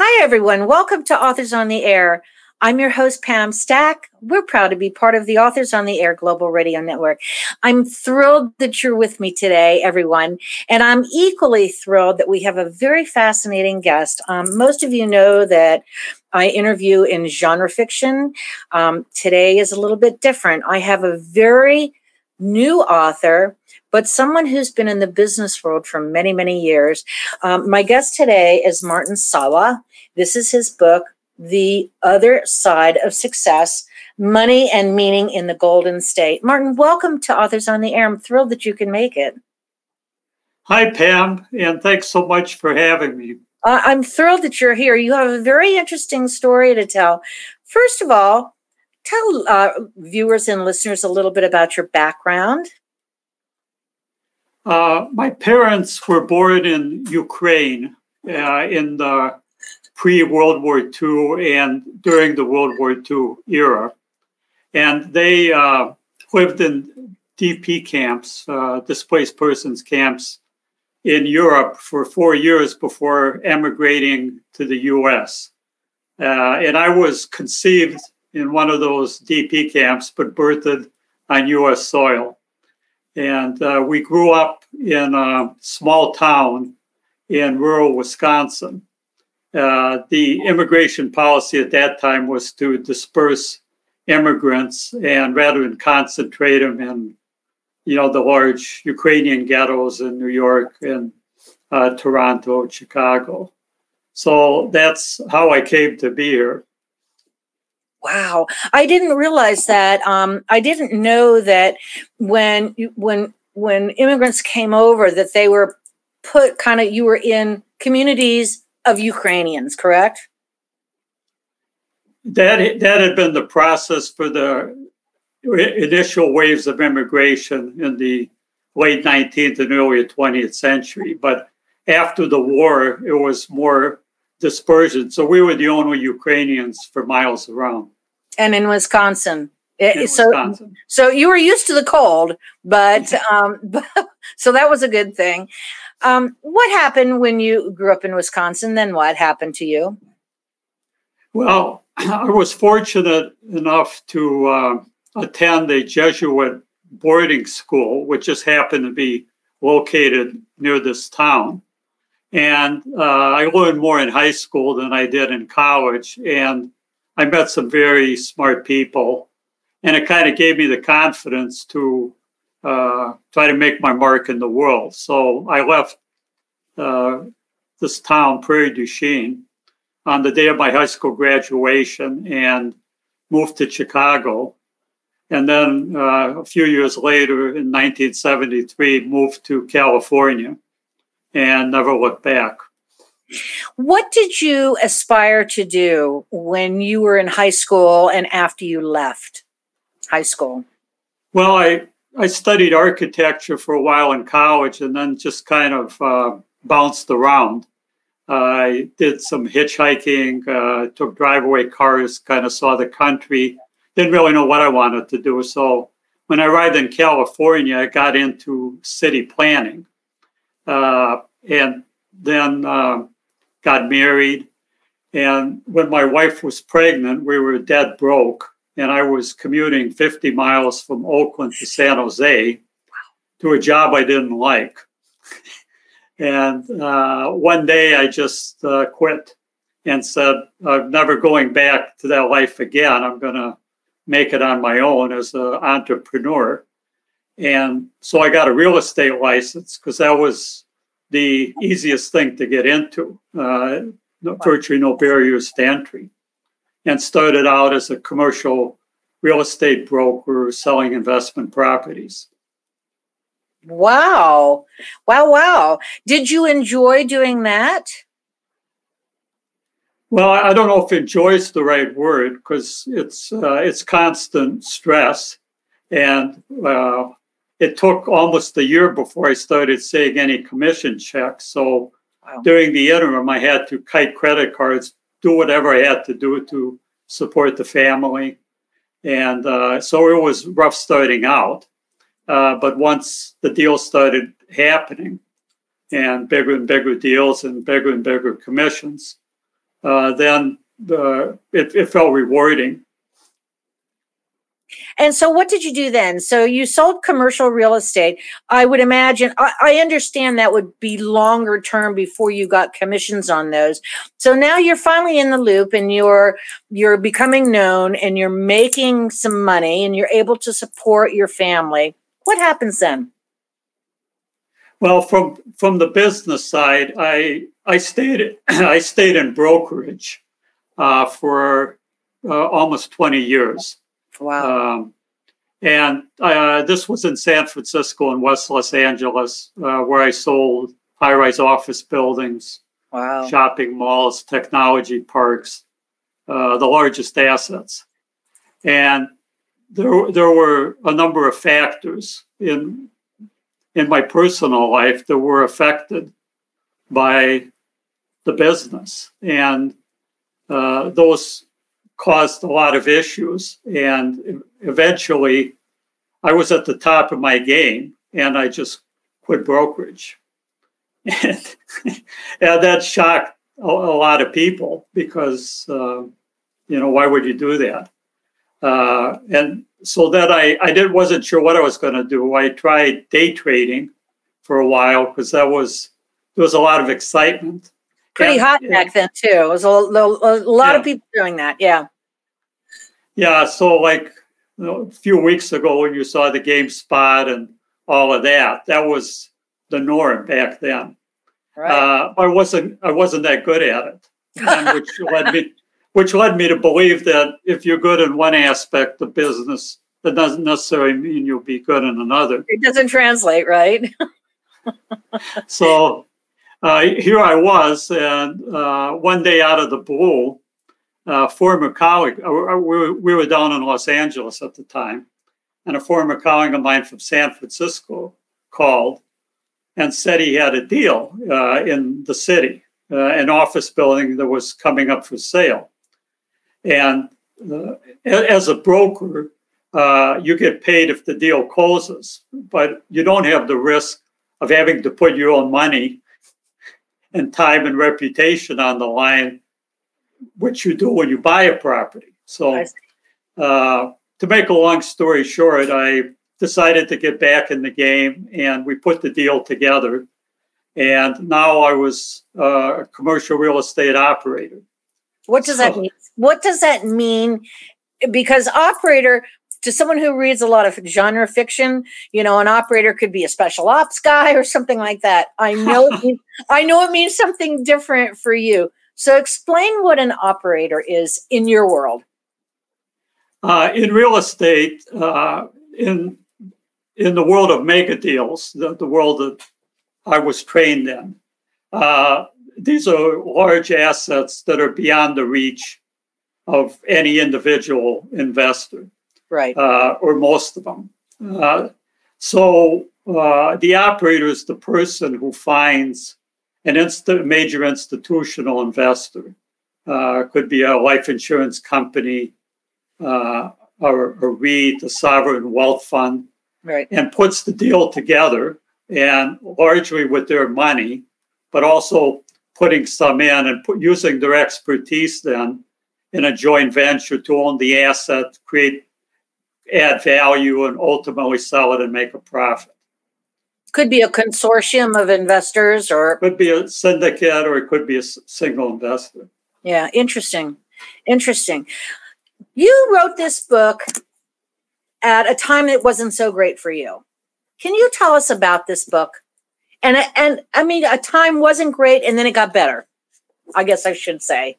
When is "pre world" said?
59.98-60.62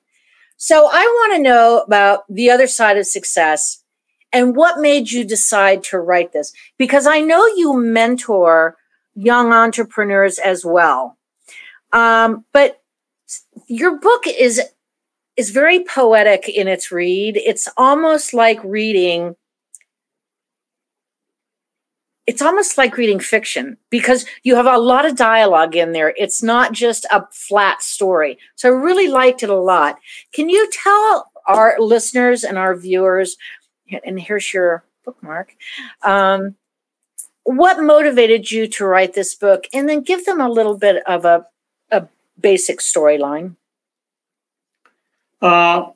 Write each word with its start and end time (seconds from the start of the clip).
So 0.57 0.89
I 0.91 1.01
want 1.01 1.35
to 1.35 1.41
know 1.41 1.83
about 1.85 2.23
the 2.29 2.51
other 2.51 2.67
side 2.67 2.97
of 2.97 3.05
success 3.07 3.83
and 4.31 4.55
what 4.55 4.79
made 4.79 5.11
you 5.11 5.23
decide 5.23 5.83
to 5.85 5.99
write 5.99 6.33
this? 6.33 6.53
Because 6.77 7.07
I 7.07 7.19
know 7.19 7.45
you 7.47 7.73
mentor 7.77 8.77
young 9.15 9.51
entrepreneurs 9.53 10.39
as 10.39 10.63
well. 10.63 11.17
Um, 11.91 12.45
but 12.53 12.81
your 13.67 13.97
book 13.97 14.25
is 14.27 14.61
is 15.37 15.51
very 15.51 15.83
poetic 15.83 16.49
in 16.49 16.67
its 16.67 16.91
read. 16.91 17.37
It's 17.37 17.67
almost 17.77 18.33
like 18.33 18.63
reading 18.63 19.35
it's 22.27 22.43
almost 22.43 22.77
like 22.77 22.95
reading 22.95 23.19
fiction 23.19 23.75
because 23.89 24.23
you 24.43 24.55
have 24.55 24.67
a 24.67 24.77
lot 24.77 25.03
of 25.03 25.15
dialogue 25.15 25.75
in 25.75 25.93
there. 25.93 26.13
It's 26.15 26.43
not 26.43 26.73
just 26.73 27.05
a 27.05 27.25
flat 27.31 27.81
story. 27.81 28.37
So 28.53 28.69
I 28.69 28.71
really 28.71 29.07
liked 29.07 29.41
it 29.41 29.49
a 29.49 29.55
lot. 29.55 29.97
Can 30.31 30.47
you 30.47 30.69
tell 30.71 31.31
our 31.47 31.75
listeners 31.79 32.43
and 32.43 32.55
our 32.55 32.75
viewers 32.75 33.35
and 34.03 34.19
here's 34.19 34.53
your 34.53 34.83
bookmark. 35.05 35.55
Um, 36.03 36.55
what 37.43 37.81
motivated 37.81 38.51
you 38.51 38.67
to 38.67 38.85
write 38.85 39.13
this 39.13 39.33
book? 39.33 39.65
And 39.73 39.89
then 39.89 40.01
give 40.01 40.25
them 40.25 40.39
a 40.39 40.49
little 40.49 40.77
bit 40.77 41.03
of 41.07 41.25
a, 41.25 41.45
a 41.91 42.07
basic 42.39 42.79
storyline. 42.79 43.55
Uh, 45.41 45.87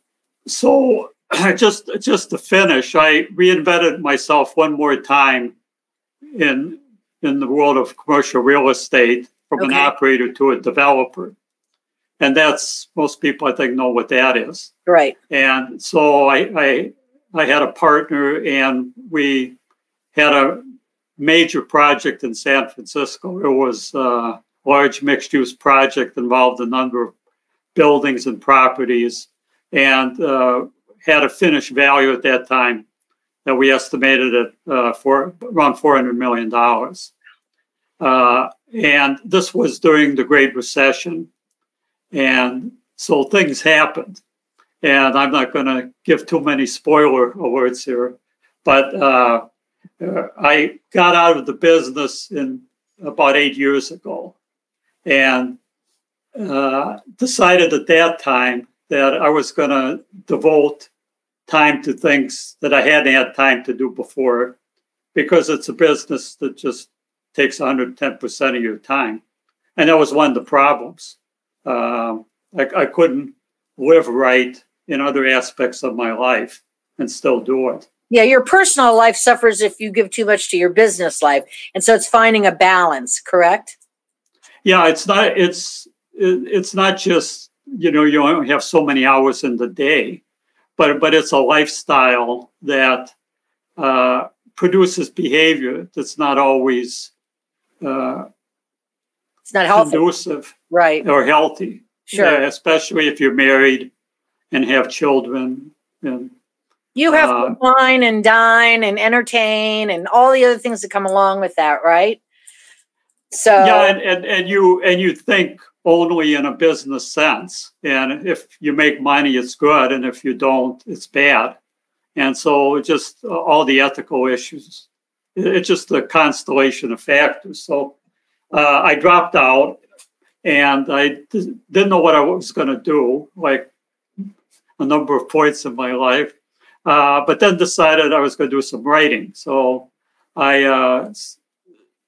so 0.48 1.12
just 1.56 1.90
just 2.00 2.30
to 2.30 2.38
finish, 2.38 2.96
I 2.96 3.24
reinvented 3.36 4.00
myself 4.00 4.56
one 4.56 4.74
more 4.74 4.96
time 4.98 5.56
in 6.38 6.80
in 7.22 7.40
the 7.40 7.48
world 7.48 7.78
of 7.78 7.98
commercial 7.98 8.42
real 8.42 8.70
estate 8.70 9.30
from 9.50 9.62
okay. 9.62 9.74
an 9.74 9.80
operator 9.80 10.32
to 10.34 10.52
a 10.52 10.60
developer. 10.60 11.36
And 12.20 12.36
that's 12.38 12.88
most 12.96 13.22
people 13.22 13.48
I 13.48 13.54
think 13.54 13.74
know 13.74 13.90
what 13.90 14.10
that 14.10 14.38
is. 14.38 14.74
Right. 14.88 15.18
And 15.30 15.82
so 15.82 16.28
I 16.28 16.52
I, 16.56 16.94
I 17.34 17.46
had 17.46 17.64
a 17.64 17.72
partner 17.72 18.44
and 18.44 18.92
we 19.10 19.58
had 20.12 20.34
a 20.34 20.62
major 21.18 21.62
project 21.62 22.24
in 22.24 22.34
San 22.34 22.70
Francisco. 22.70 23.40
It 23.40 23.50
was 23.50 23.94
a 23.94 24.42
large 24.66 25.02
mixed 25.02 25.34
use 25.34 25.54
project 25.54 26.18
involved 26.18 26.60
a 26.60 26.66
number 26.66 27.04
of 27.08 27.14
buildings 27.74 28.28
and 28.28 28.40
properties 28.40 29.28
and 29.72 30.20
uh, 30.22 30.66
had 31.04 31.24
a 31.24 31.30
finished 31.30 31.72
value 31.72 32.14
at 32.14 32.22
that 32.22 32.48
time 32.48 32.86
that 33.46 33.56
we 33.56 33.72
estimated 33.72 34.34
at 34.36 34.72
uh, 34.72 34.94
for 34.94 35.36
around 35.42 35.76
$400 35.76 36.16
million. 36.16 36.54
Uh, 38.00 38.50
and 38.74 39.20
this 39.26 39.54
was 39.54 39.80
during 39.80 40.16
the 40.16 40.24
Great 40.24 40.56
Recession. 40.56 41.28
And 42.12 42.72
so 42.96 43.24
things 43.26 43.62
happened. 43.62 44.22
And 44.84 45.18
I'm 45.18 45.32
not 45.32 45.54
going 45.54 45.66
to 45.66 45.92
give 46.04 46.26
too 46.26 46.42
many 46.42 46.66
spoiler 46.66 47.32
alerts 47.32 47.86
here, 47.86 48.18
but 48.66 48.94
uh, 48.94 49.48
I 50.38 50.80
got 50.92 51.16
out 51.16 51.38
of 51.38 51.46
the 51.46 51.54
business 51.54 52.30
in 52.32 52.64
about 53.02 53.38
eight 53.38 53.58
years 53.58 53.92
ago 53.92 54.36
and 55.06 55.58
uh, 56.38 56.98
decided 57.18 57.74
at 57.74 57.88
that 57.88 58.20
time 58.20 58.68
that 58.90 59.22
I 59.22 59.30
was 59.30 59.52
going 59.54 59.70
to 59.70 60.04
devote 60.28 60.90
time 61.48 61.82
to 61.84 61.94
things 61.94 62.58
that 62.62 62.74
I 62.74 62.82
hadn't 62.82 63.14
had 63.14 63.36
time 63.36 63.64
to 63.66 63.74
do 63.74 63.90
before 63.90 64.58
because 65.14 65.50
it's 65.50 65.70
a 65.70 65.74
business 65.74 66.36
that 66.36 66.58
just 66.58 66.90
takes 67.34 67.60
110% 67.60 68.58
of 68.58 68.62
your 68.62 68.78
time. 68.78 69.22
And 69.78 69.90
that 69.90 69.98
was 69.98 70.14
one 70.14 70.30
of 70.30 70.36
the 70.36 70.44
problems. 70.44 71.18
Um, 71.66 72.26
I, 72.58 72.68
I 72.76 72.86
couldn't 72.86 73.34
live 73.78 74.08
right 74.08 74.64
in 74.88 75.02
other 75.02 75.26
aspects 75.26 75.84
of 75.84 75.96
my 75.96 76.14
life 76.14 76.64
and 76.98 77.10
still 77.10 77.40
do 77.40 77.70
it. 77.70 77.90
Yeah, 78.10 78.24
your 78.24 78.44
personal 78.44 78.96
life 78.96 79.16
suffers 79.16 79.62
if 79.62 79.80
you 79.80 79.92
give 79.92 80.10
too 80.10 80.26
much 80.26 80.50
to 80.52 80.58
your 80.58 80.70
business 80.70 81.22
life. 81.22 81.44
And 81.74 81.84
so 81.84 81.96
it's 81.96 82.08
finding 82.08 82.46
a 82.46 82.52
balance, 82.52 83.20
correct? 83.20 83.78
Yeah, 84.64 84.88
it's 84.88 85.08
not 85.08 85.38
it's 85.38 85.88
it's 86.14 86.74
not 86.74 86.98
just, 86.98 87.50
you 87.66 87.92
know, 87.92 88.04
you 88.04 88.22
only 88.22 88.50
have 88.50 88.64
so 88.64 88.86
many 88.86 89.06
hours 89.06 89.44
in 89.44 89.58
the 89.58 89.68
day 89.68 90.24
but 90.78 91.00
but 91.00 91.14
it's 91.14 91.32
a 91.32 91.38
lifestyle 91.38 92.52
that 92.62 93.12
uh, 93.78 94.28
produces 94.56 95.10
behavior 95.10 95.90
that's 95.96 96.18
not 96.18 96.38
always 96.38 97.12
uh, 97.86 98.26
it's 99.42 99.54
not 99.54 99.66
healthy. 99.66 99.92
conducive, 99.92 100.54
right, 100.70 101.08
or 101.08 101.26
healthy. 101.26 101.84
Sure, 102.06 102.26
yeah, 102.26 102.48
especially 102.48 103.08
if 103.08 103.20
you're 103.20 103.34
married 103.34 103.92
and 104.54 104.66
have 104.66 104.90
children 104.90 105.72
and. 106.02 106.32
You 106.96 107.12
have 107.12 107.30
uh, 107.30 107.50
to 107.50 107.58
wine 107.60 108.04
and 108.04 108.24
dine 108.24 108.84
and 108.84 109.00
entertain 109.00 109.90
and 109.90 110.08
all 110.08 110.32
the 110.32 110.46
other 110.46 110.60
things 110.60 110.82
that 110.82 110.92
come 110.92 111.08
along 111.08 111.40
with 111.40 111.56
that, 111.56 111.84
right? 111.84 112.22
So 113.32 113.52
yeah, 113.52 113.86
and, 113.86 114.00
and, 114.00 114.26
and 114.26 114.48
you 114.48 114.84
and 114.84 115.02
you 115.02 115.16
think 115.16 115.60
only 115.86 116.36
in 116.36 116.46
a 116.46 116.52
business 116.52 117.12
sense. 117.12 117.72
And 117.84 118.28
if 118.28 118.48
you 118.60 118.74
make 118.74 119.02
money, 119.02 119.36
it's 119.36 119.56
good. 119.56 119.92
And 119.92 120.06
if 120.06 120.24
you 120.24 120.34
don't, 120.34 120.82
it's 120.86 121.08
bad. 121.08 121.58
And 122.16 122.38
so 122.38 122.80
just 122.80 123.24
uh, 123.24 123.36
all 123.36 123.66
the 123.66 123.82
ethical 123.82 124.28
issues, 124.28 124.88
it's 125.36 125.68
just 125.68 125.92
a 125.92 126.04
constellation 126.04 126.92
of 126.92 127.02
factors. 127.02 127.64
So 127.64 127.96
uh, 128.54 128.82
I 128.84 128.96
dropped 128.96 129.36
out 129.36 129.80
and 130.44 130.86
I 130.92 131.20
didn't 131.32 131.90
know 131.90 132.00
what 132.00 132.16
I 132.16 132.20
was 132.20 132.52
going 132.52 132.68
to 132.68 132.78
do, 132.78 133.30
like 133.36 133.73
a 134.84 134.88
number 134.88 135.16
of 135.16 135.30
points 135.30 135.66
in 135.66 135.76
my 135.76 135.94
life. 135.94 136.34
Uh, 136.86 137.22
but 137.26 137.40
then 137.40 137.58
decided 137.58 138.14
I 138.14 138.20
was 138.20 138.36
going 138.36 138.50
to 138.50 138.56
do 138.56 138.62
some 138.62 138.84
writing. 138.84 139.32
So 139.34 139.90
I 140.36 140.64
uh, 140.64 141.14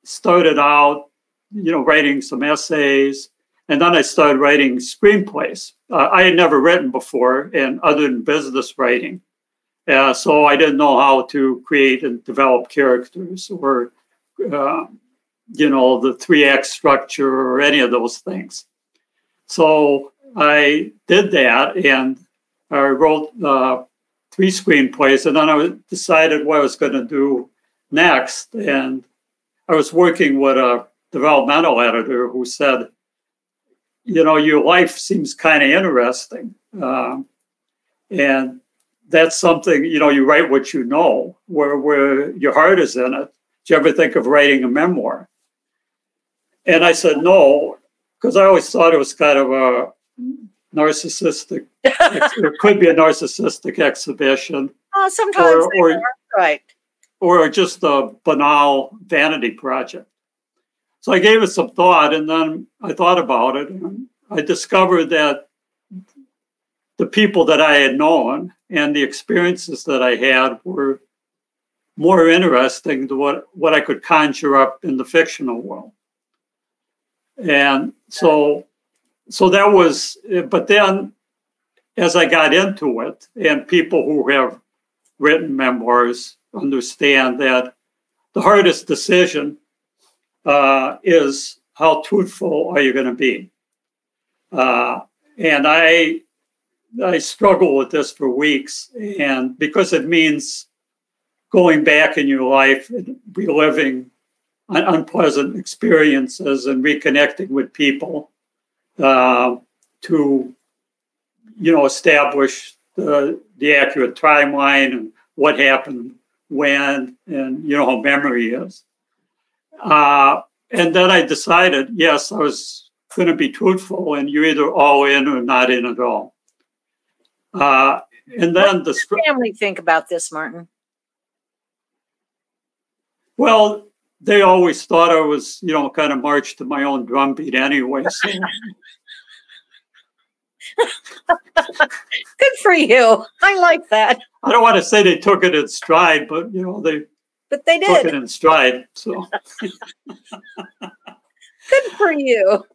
started 0.04 0.60
out, 0.60 1.10
you 1.52 1.72
know, 1.72 1.84
writing 1.84 2.22
some 2.22 2.44
essays, 2.44 3.30
and 3.70 3.80
then 3.80 3.96
I 3.96 4.02
started 4.02 4.40
writing 4.40 4.78
screenplays. 4.78 5.72
Uh, 5.90 6.10
I 6.12 6.24
had 6.24 6.36
never 6.36 6.60
written 6.60 6.92
before, 6.92 7.50
and 7.54 7.80
other 7.82 8.02
than 8.02 8.24
business 8.24 8.78
writing. 8.78 9.22
Uh, 9.88 10.14
so 10.14 10.46
I 10.46 10.56
didn't 10.56 10.78
know 10.78 11.00
how 11.00 11.24
to 11.28 11.64
create 11.66 12.04
and 12.04 12.24
develop 12.24 12.70
characters 12.70 13.50
or, 13.50 13.92
uh, 14.52 14.86
you 15.54 15.70
know, 15.70 16.02
the 16.02 16.16
three 16.16 16.44
act 16.44 16.66
structure 16.66 17.30
or 17.30 17.62
any 17.62 17.80
of 17.80 17.92
those 17.92 18.18
things. 18.18 18.66
So 19.48 20.12
I 20.36 20.92
did 21.08 21.32
that 21.32 21.78
and 21.78 22.20
I 22.72 22.88
wrote 22.88 23.32
uh, 23.44 23.84
three 24.32 24.50
screenplays, 24.50 25.26
and 25.26 25.36
then 25.36 25.50
I 25.50 25.70
decided 25.90 26.46
what 26.46 26.58
I 26.58 26.62
was 26.62 26.76
going 26.76 26.94
to 26.94 27.06
do 27.06 27.50
next. 27.92 28.54
And 28.54 29.04
I 29.68 29.76
was 29.76 29.94
working 29.94 30.40
with 30.40 30.58
a 30.58 30.88
developmental 31.12 31.80
editor 31.80 32.28
who 32.28 32.46
said, 32.46 32.90
you 34.04 34.24
know, 34.24 34.38
your 34.38 34.64
life 34.64 34.98
seems 34.98 35.34
kind 35.34 35.64
of 35.64 35.70
interesting. 35.70 36.56
Um, 36.82 37.26
and 38.10 38.60
that's 39.10 39.40
something, 39.40 39.86
you 39.86 40.00
know, 40.00 40.10
you 40.10 40.26
write 40.26 40.50
what 40.50 40.74
you 40.74 40.84
know, 40.84 41.38
where, 41.48 41.78
where 41.78 42.32
your 42.32 42.54
heart 42.54 42.80
is 42.80 42.96
in 42.96 43.14
it. 43.14 43.34
Do 43.66 43.74
you 43.74 43.80
ever 43.80 43.92
think 43.92 44.16
of 44.16 44.28
writing 44.28 44.64
a 44.64 44.68
memoir? 44.68 45.28
And 46.66 46.84
I 46.84 46.92
said, 46.92 47.18
no, 47.18 47.78
because 48.20 48.36
I 48.36 48.46
always 48.46 48.70
thought 48.70 48.94
it 48.94 48.98
was 49.00 49.14
kind 49.14 49.38
of 49.38 49.52
a 49.52 49.94
narcissistic, 50.76 51.66
it 51.84 52.60
could 52.60 52.80
be 52.80 52.90
a 52.90 52.94
narcissistic 52.94 53.80
exhibition. 53.80 54.70
Oh, 54.96 55.10
sometimes 55.10 55.66
or, 55.78 55.92
or, 55.92 56.02
right. 56.38 56.62
Or 57.20 57.48
just 57.50 57.84
a 57.84 58.12
banal 58.24 58.98
vanity 59.06 59.52
project. 59.52 60.08
So 61.02 61.14
I 61.14 61.20
gave 61.20 61.44
it 61.44 61.48
some 61.48 61.70
thought 61.70 62.14
and 62.14 62.30
then 62.30 62.68
I 62.82 62.94
thought 62.94 63.20
about 63.20 63.56
it 63.56 63.70
and 63.70 64.08
I 64.30 64.42
discovered 64.42 65.06
that 65.12 65.50
the 66.98 67.06
people 67.06 67.46
that 67.46 67.62
I 67.62 67.76
had 67.76 67.96
known 67.96 68.54
and 68.70 68.96
the 68.96 69.04
experiences 69.04 69.84
that 69.84 70.02
I 70.02 70.16
had 70.16 70.60
were 70.64 71.02
more 71.98 72.28
interesting 72.28 73.08
than 73.08 73.18
what, 73.18 73.46
what 73.54 73.74
I 73.74 73.82
could 73.82 74.02
conjure 74.02 74.58
up 74.58 74.80
in 74.84 74.98
the 74.98 75.06
fictional 75.06 75.62
world. 75.62 75.92
And 77.38 77.94
so 78.10 78.66
so 79.30 79.50
that 79.50 79.72
was 79.72 80.18
but 80.50 80.68
then 80.68 81.14
as 81.98 82.16
I 82.16 82.26
got 82.26 82.54
into 82.54 83.00
it, 83.02 83.28
and 83.36 83.68
people 83.68 84.04
who 84.04 84.30
have 84.30 84.60
written 85.18 85.56
memoirs 85.56 86.38
understand 86.54 87.40
that 87.40 87.76
the 88.34 88.42
hardest 88.42 88.86
decision 88.86 89.58
uh, 90.46 90.98
is 91.04 91.60
how 91.74 92.02
truthful 92.02 92.70
are 92.76 92.82
you 92.82 92.94
going 92.94 93.06
to 93.06 93.14
be? 93.14 93.50
Uh, 94.52 95.02
and 95.38 95.66
I 95.68 96.22
I 97.04 97.18
struggle 97.18 97.76
with 97.76 97.92
this 97.92 98.12
for 98.12 98.30
weeks, 98.30 98.92
and 99.20 99.58
because 99.58 99.94
it 99.94 100.06
means 100.06 100.68
going 101.52 101.84
back 101.84 102.18
in 102.18 102.28
your 102.28 102.44
life 102.44 102.90
and 102.90 103.18
reliving 103.34 104.12
unpleasant 104.70 105.56
experiences 105.56 106.66
and 106.66 106.84
reconnecting 106.84 107.50
with 107.50 107.72
people 107.72 108.32
uh, 109.00 109.56
to 110.02 110.54
you 111.60 111.72
know 111.72 111.86
establish 111.86 112.76
the 112.96 113.40
the 113.58 113.76
accurate 113.76 114.16
timeline 114.16 114.92
and 114.92 115.12
what 115.36 115.60
happened 115.60 116.16
when 116.50 117.16
and 117.28 117.64
you 117.64 117.76
know 117.76 117.86
how 117.86 118.02
memory 118.02 118.54
is 118.54 118.84
uh, 119.84 120.42
and 120.72 120.96
then 120.96 121.12
I 121.12 121.22
decided, 121.22 121.90
yes, 121.94 122.32
I 122.32 122.38
was 122.38 122.90
going 123.16 123.28
to 123.28 123.36
be 123.36 123.50
truthful, 123.50 124.16
and 124.16 124.30
you're 124.30 124.46
either 124.46 124.70
all 124.72 125.06
in 125.06 125.28
or 125.28 125.42
not 125.42 125.72
in 125.72 125.86
at 125.86 126.00
all. 126.00 126.36
Uh, 127.54 128.02
and 128.38 128.56
then 128.56 128.78
what 128.78 128.84
the 128.84 129.20
family 129.26 129.54
think 129.54 129.80
about 129.80 130.10
this, 130.10 130.32
Martin. 130.32 130.68
Well, 133.38 133.88
they 134.26 134.42
always 134.42 134.86
thought 134.86 135.12
I 135.12 135.22
was, 135.22 135.60
you 135.62 135.74
know, 135.74 135.90
kind 135.90 136.12
of 136.12 136.20
marched 136.22 136.58
to 136.58 136.66
my 136.66 136.84
own 136.84 137.06
drumbeat 137.06 137.56
anyway. 137.56 138.04
So. 138.10 138.30
Good 141.56 142.54
for 142.62 142.74
you. 142.74 143.24
I 143.42 143.60
like 143.60 143.88
that. 143.90 144.20
I 144.44 144.52
don't 144.52 144.64
want 144.64 144.76
to 144.78 144.84
say 144.84 145.04
they 145.04 145.18
took 145.18 145.44
it 145.44 145.56
in 145.56 145.68
stride, 145.68 146.28
but 146.28 146.54
you 146.54 146.64
know, 146.64 146.82
they 146.82 147.04
but 147.50 147.66
they 147.66 147.80
did. 147.80 148.04
Took 148.04 148.06
it 148.06 148.16
in 148.16 148.28
stride. 148.28 148.88
So 148.94 149.28
good 150.10 151.92
for 151.98 152.12
you. 152.12 152.66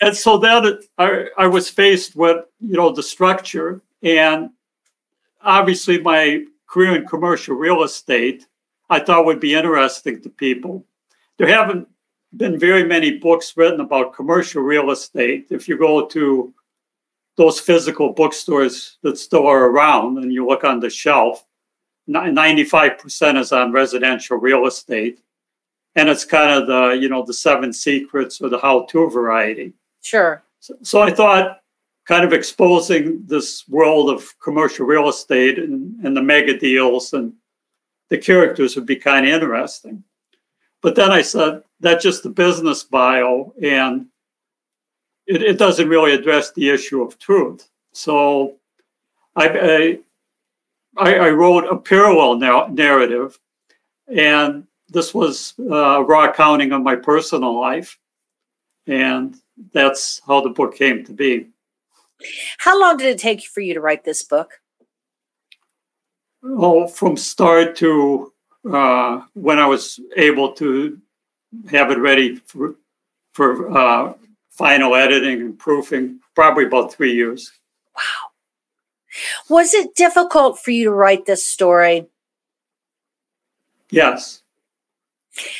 And 0.00 0.16
so 0.16 0.38
then 0.38 0.78
I, 0.96 1.26
I 1.36 1.46
was 1.46 1.68
faced 1.68 2.16
with, 2.16 2.44
you 2.60 2.76
know, 2.76 2.90
the 2.90 3.02
structure 3.02 3.82
and 4.02 4.50
obviously, 5.42 6.00
my 6.00 6.44
career 6.66 6.96
in 6.96 7.06
commercial 7.06 7.56
real 7.56 7.82
estate 7.82 8.46
I 8.90 8.98
thought 8.98 9.24
would 9.24 9.40
be 9.40 9.54
interesting 9.54 10.20
to 10.22 10.28
people. 10.28 10.84
There 11.40 11.48
haven't 11.48 11.88
been 12.36 12.58
very 12.58 12.84
many 12.84 13.16
books 13.16 13.56
written 13.56 13.80
about 13.80 14.12
commercial 14.12 14.60
real 14.60 14.90
estate. 14.90 15.46
If 15.48 15.68
you 15.68 15.78
go 15.78 16.04
to 16.04 16.52
those 17.38 17.58
physical 17.58 18.12
bookstores 18.12 18.98
that 19.02 19.16
still 19.16 19.46
are 19.46 19.70
around 19.70 20.18
and 20.18 20.34
you 20.34 20.46
look 20.46 20.64
on 20.64 20.80
the 20.80 20.90
shelf, 20.90 21.46
95% 22.10 23.40
is 23.40 23.52
on 23.52 23.72
residential 23.72 24.36
real 24.36 24.66
estate. 24.66 25.20
And 25.96 26.10
it's 26.10 26.26
kind 26.26 26.50
of 26.52 26.66
the, 26.66 26.98
you 27.00 27.08
know, 27.08 27.24
the 27.24 27.32
seven 27.32 27.72
secrets 27.72 28.42
or 28.42 28.50
the 28.50 28.58
how 28.58 28.84
to 28.90 29.08
variety. 29.08 29.72
Sure. 30.02 30.42
So, 30.58 30.74
so 30.82 31.00
I 31.00 31.10
thought 31.10 31.62
kind 32.06 32.22
of 32.22 32.34
exposing 32.34 33.24
this 33.24 33.66
world 33.66 34.10
of 34.10 34.38
commercial 34.40 34.84
real 34.84 35.08
estate 35.08 35.58
and, 35.58 36.04
and 36.04 36.14
the 36.14 36.22
mega 36.22 36.58
deals 36.58 37.14
and 37.14 37.32
the 38.10 38.18
characters 38.18 38.76
would 38.76 38.84
be 38.84 38.96
kind 38.96 39.26
of 39.26 39.32
interesting. 39.32 40.04
But 40.82 40.94
then 40.94 41.10
I 41.10 41.22
said, 41.22 41.62
that's 41.80 42.02
just 42.02 42.22
the 42.22 42.30
business 42.30 42.82
bio, 42.84 43.54
and 43.62 44.06
it, 45.26 45.42
it 45.42 45.58
doesn't 45.58 45.88
really 45.88 46.12
address 46.12 46.52
the 46.52 46.70
issue 46.70 47.02
of 47.02 47.18
truth. 47.18 47.68
So 47.92 48.56
I, 49.36 49.98
I, 50.96 51.14
I 51.14 51.30
wrote 51.30 51.64
a 51.64 51.76
parallel 51.76 52.36
narrative, 52.70 53.38
and 54.08 54.66
this 54.88 55.14
was 55.14 55.54
uh, 55.58 56.02
raw 56.04 56.30
accounting 56.30 56.72
of 56.72 56.82
my 56.82 56.96
personal 56.96 57.58
life. 57.58 57.98
And 58.86 59.36
that's 59.72 60.20
how 60.26 60.40
the 60.40 60.48
book 60.48 60.74
came 60.74 61.04
to 61.04 61.12
be. 61.12 61.48
How 62.58 62.80
long 62.80 62.96
did 62.96 63.06
it 63.06 63.18
take 63.18 63.42
for 63.42 63.60
you 63.60 63.74
to 63.74 63.80
write 63.80 64.04
this 64.04 64.24
book? 64.24 64.60
Oh, 66.42 66.88
from 66.88 67.16
start 67.16 67.76
to 67.76 68.32
uh, 68.70 69.22
when 69.34 69.58
I 69.58 69.66
was 69.66 70.00
able 70.16 70.52
to 70.54 70.98
have 71.70 71.90
it 71.90 71.98
ready 71.98 72.36
for, 72.46 72.74
for 73.32 73.76
uh, 73.76 74.14
final 74.50 74.94
editing 74.94 75.40
and 75.40 75.58
proofing, 75.58 76.20
probably 76.34 76.64
about 76.64 76.92
three 76.92 77.14
years. 77.14 77.52
Wow. 77.96 78.30
Was 79.48 79.74
it 79.74 79.94
difficult 79.94 80.58
for 80.58 80.70
you 80.70 80.84
to 80.84 80.92
write 80.92 81.26
this 81.26 81.44
story? 81.44 82.06
Yes. 83.90 84.42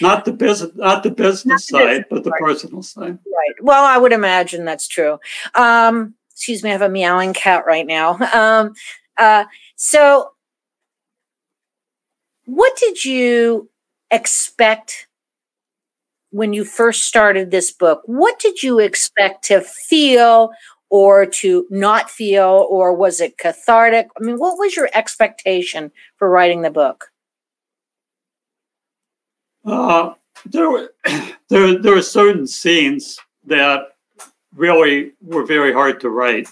Not 0.00 0.25
the 0.25 0.33
business, 0.33 0.73
not 0.75 1.02
the 1.02 1.11
business 1.11 1.71
not 1.71 1.80
the 1.80 1.85
side, 1.85 1.88
business 1.88 2.07
but 2.11 2.25
the 2.25 2.30
part. 2.30 2.42
personal 2.42 2.83
side. 2.83 3.19
Right. 3.26 3.54
Well, 3.62 3.85
I 3.85 3.99
would 3.99 4.12
imagine 4.12 4.64
that's 4.64 4.88
true. 4.88 5.19
Um, 5.54 6.14
excuse 6.30 6.62
me, 6.62 6.71
I 6.71 6.73
have 6.73 6.83
a 6.83 6.88
meowing 6.88 7.33
cat 7.35 7.64
right 7.66 7.87
now. 7.87 8.19
Um, 8.35 8.75
uh, 9.16 9.45
so, 9.76 10.30
what 12.50 12.76
did 12.76 13.04
you 13.04 13.71
expect 14.11 15.07
when 16.30 16.52
you 16.52 16.64
first 16.64 17.04
started 17.04 17.50
this 17.50 17.71
book? 17.73 18.02
What 18.07 18.38
did 18.38 18.62
you 18.62 18.78
expect 18.80 19.45
to 19.45 19.61
feel 19.61 20.50
or 20.88 21.25
to 21.25 21.66
not 21.71 22.11
feel, 22.11 22.66
or 22.69 22.92
was 22.92 23.21
it 23.21 23.38
cathartic? 23.38 24.09
I 24.21 24.25
mean, 24.25 24.38
what 24.38 24.59
was 24.59 24.75
your 24.75 24.90
expectation 24.92 25.92
for 26.16 26.28
writing 26.28 26.62
the 26.62 26.71
book? 26.71 27.12
Uh, 29.64 30.14
there, 30.45 30.69
were, 30.69 30.92
there, 31.49 31.78
there 31.78 31.95
were 31.95 32.02
certain 32.02 32.49
scenes 32.49 33.21
that 33.45 33.83
really 34.57 35.12
were 35.23 35.47
very 35.47 35.73
hard 35.73 36.00
to 36.00 36.11
write 36.11 36.49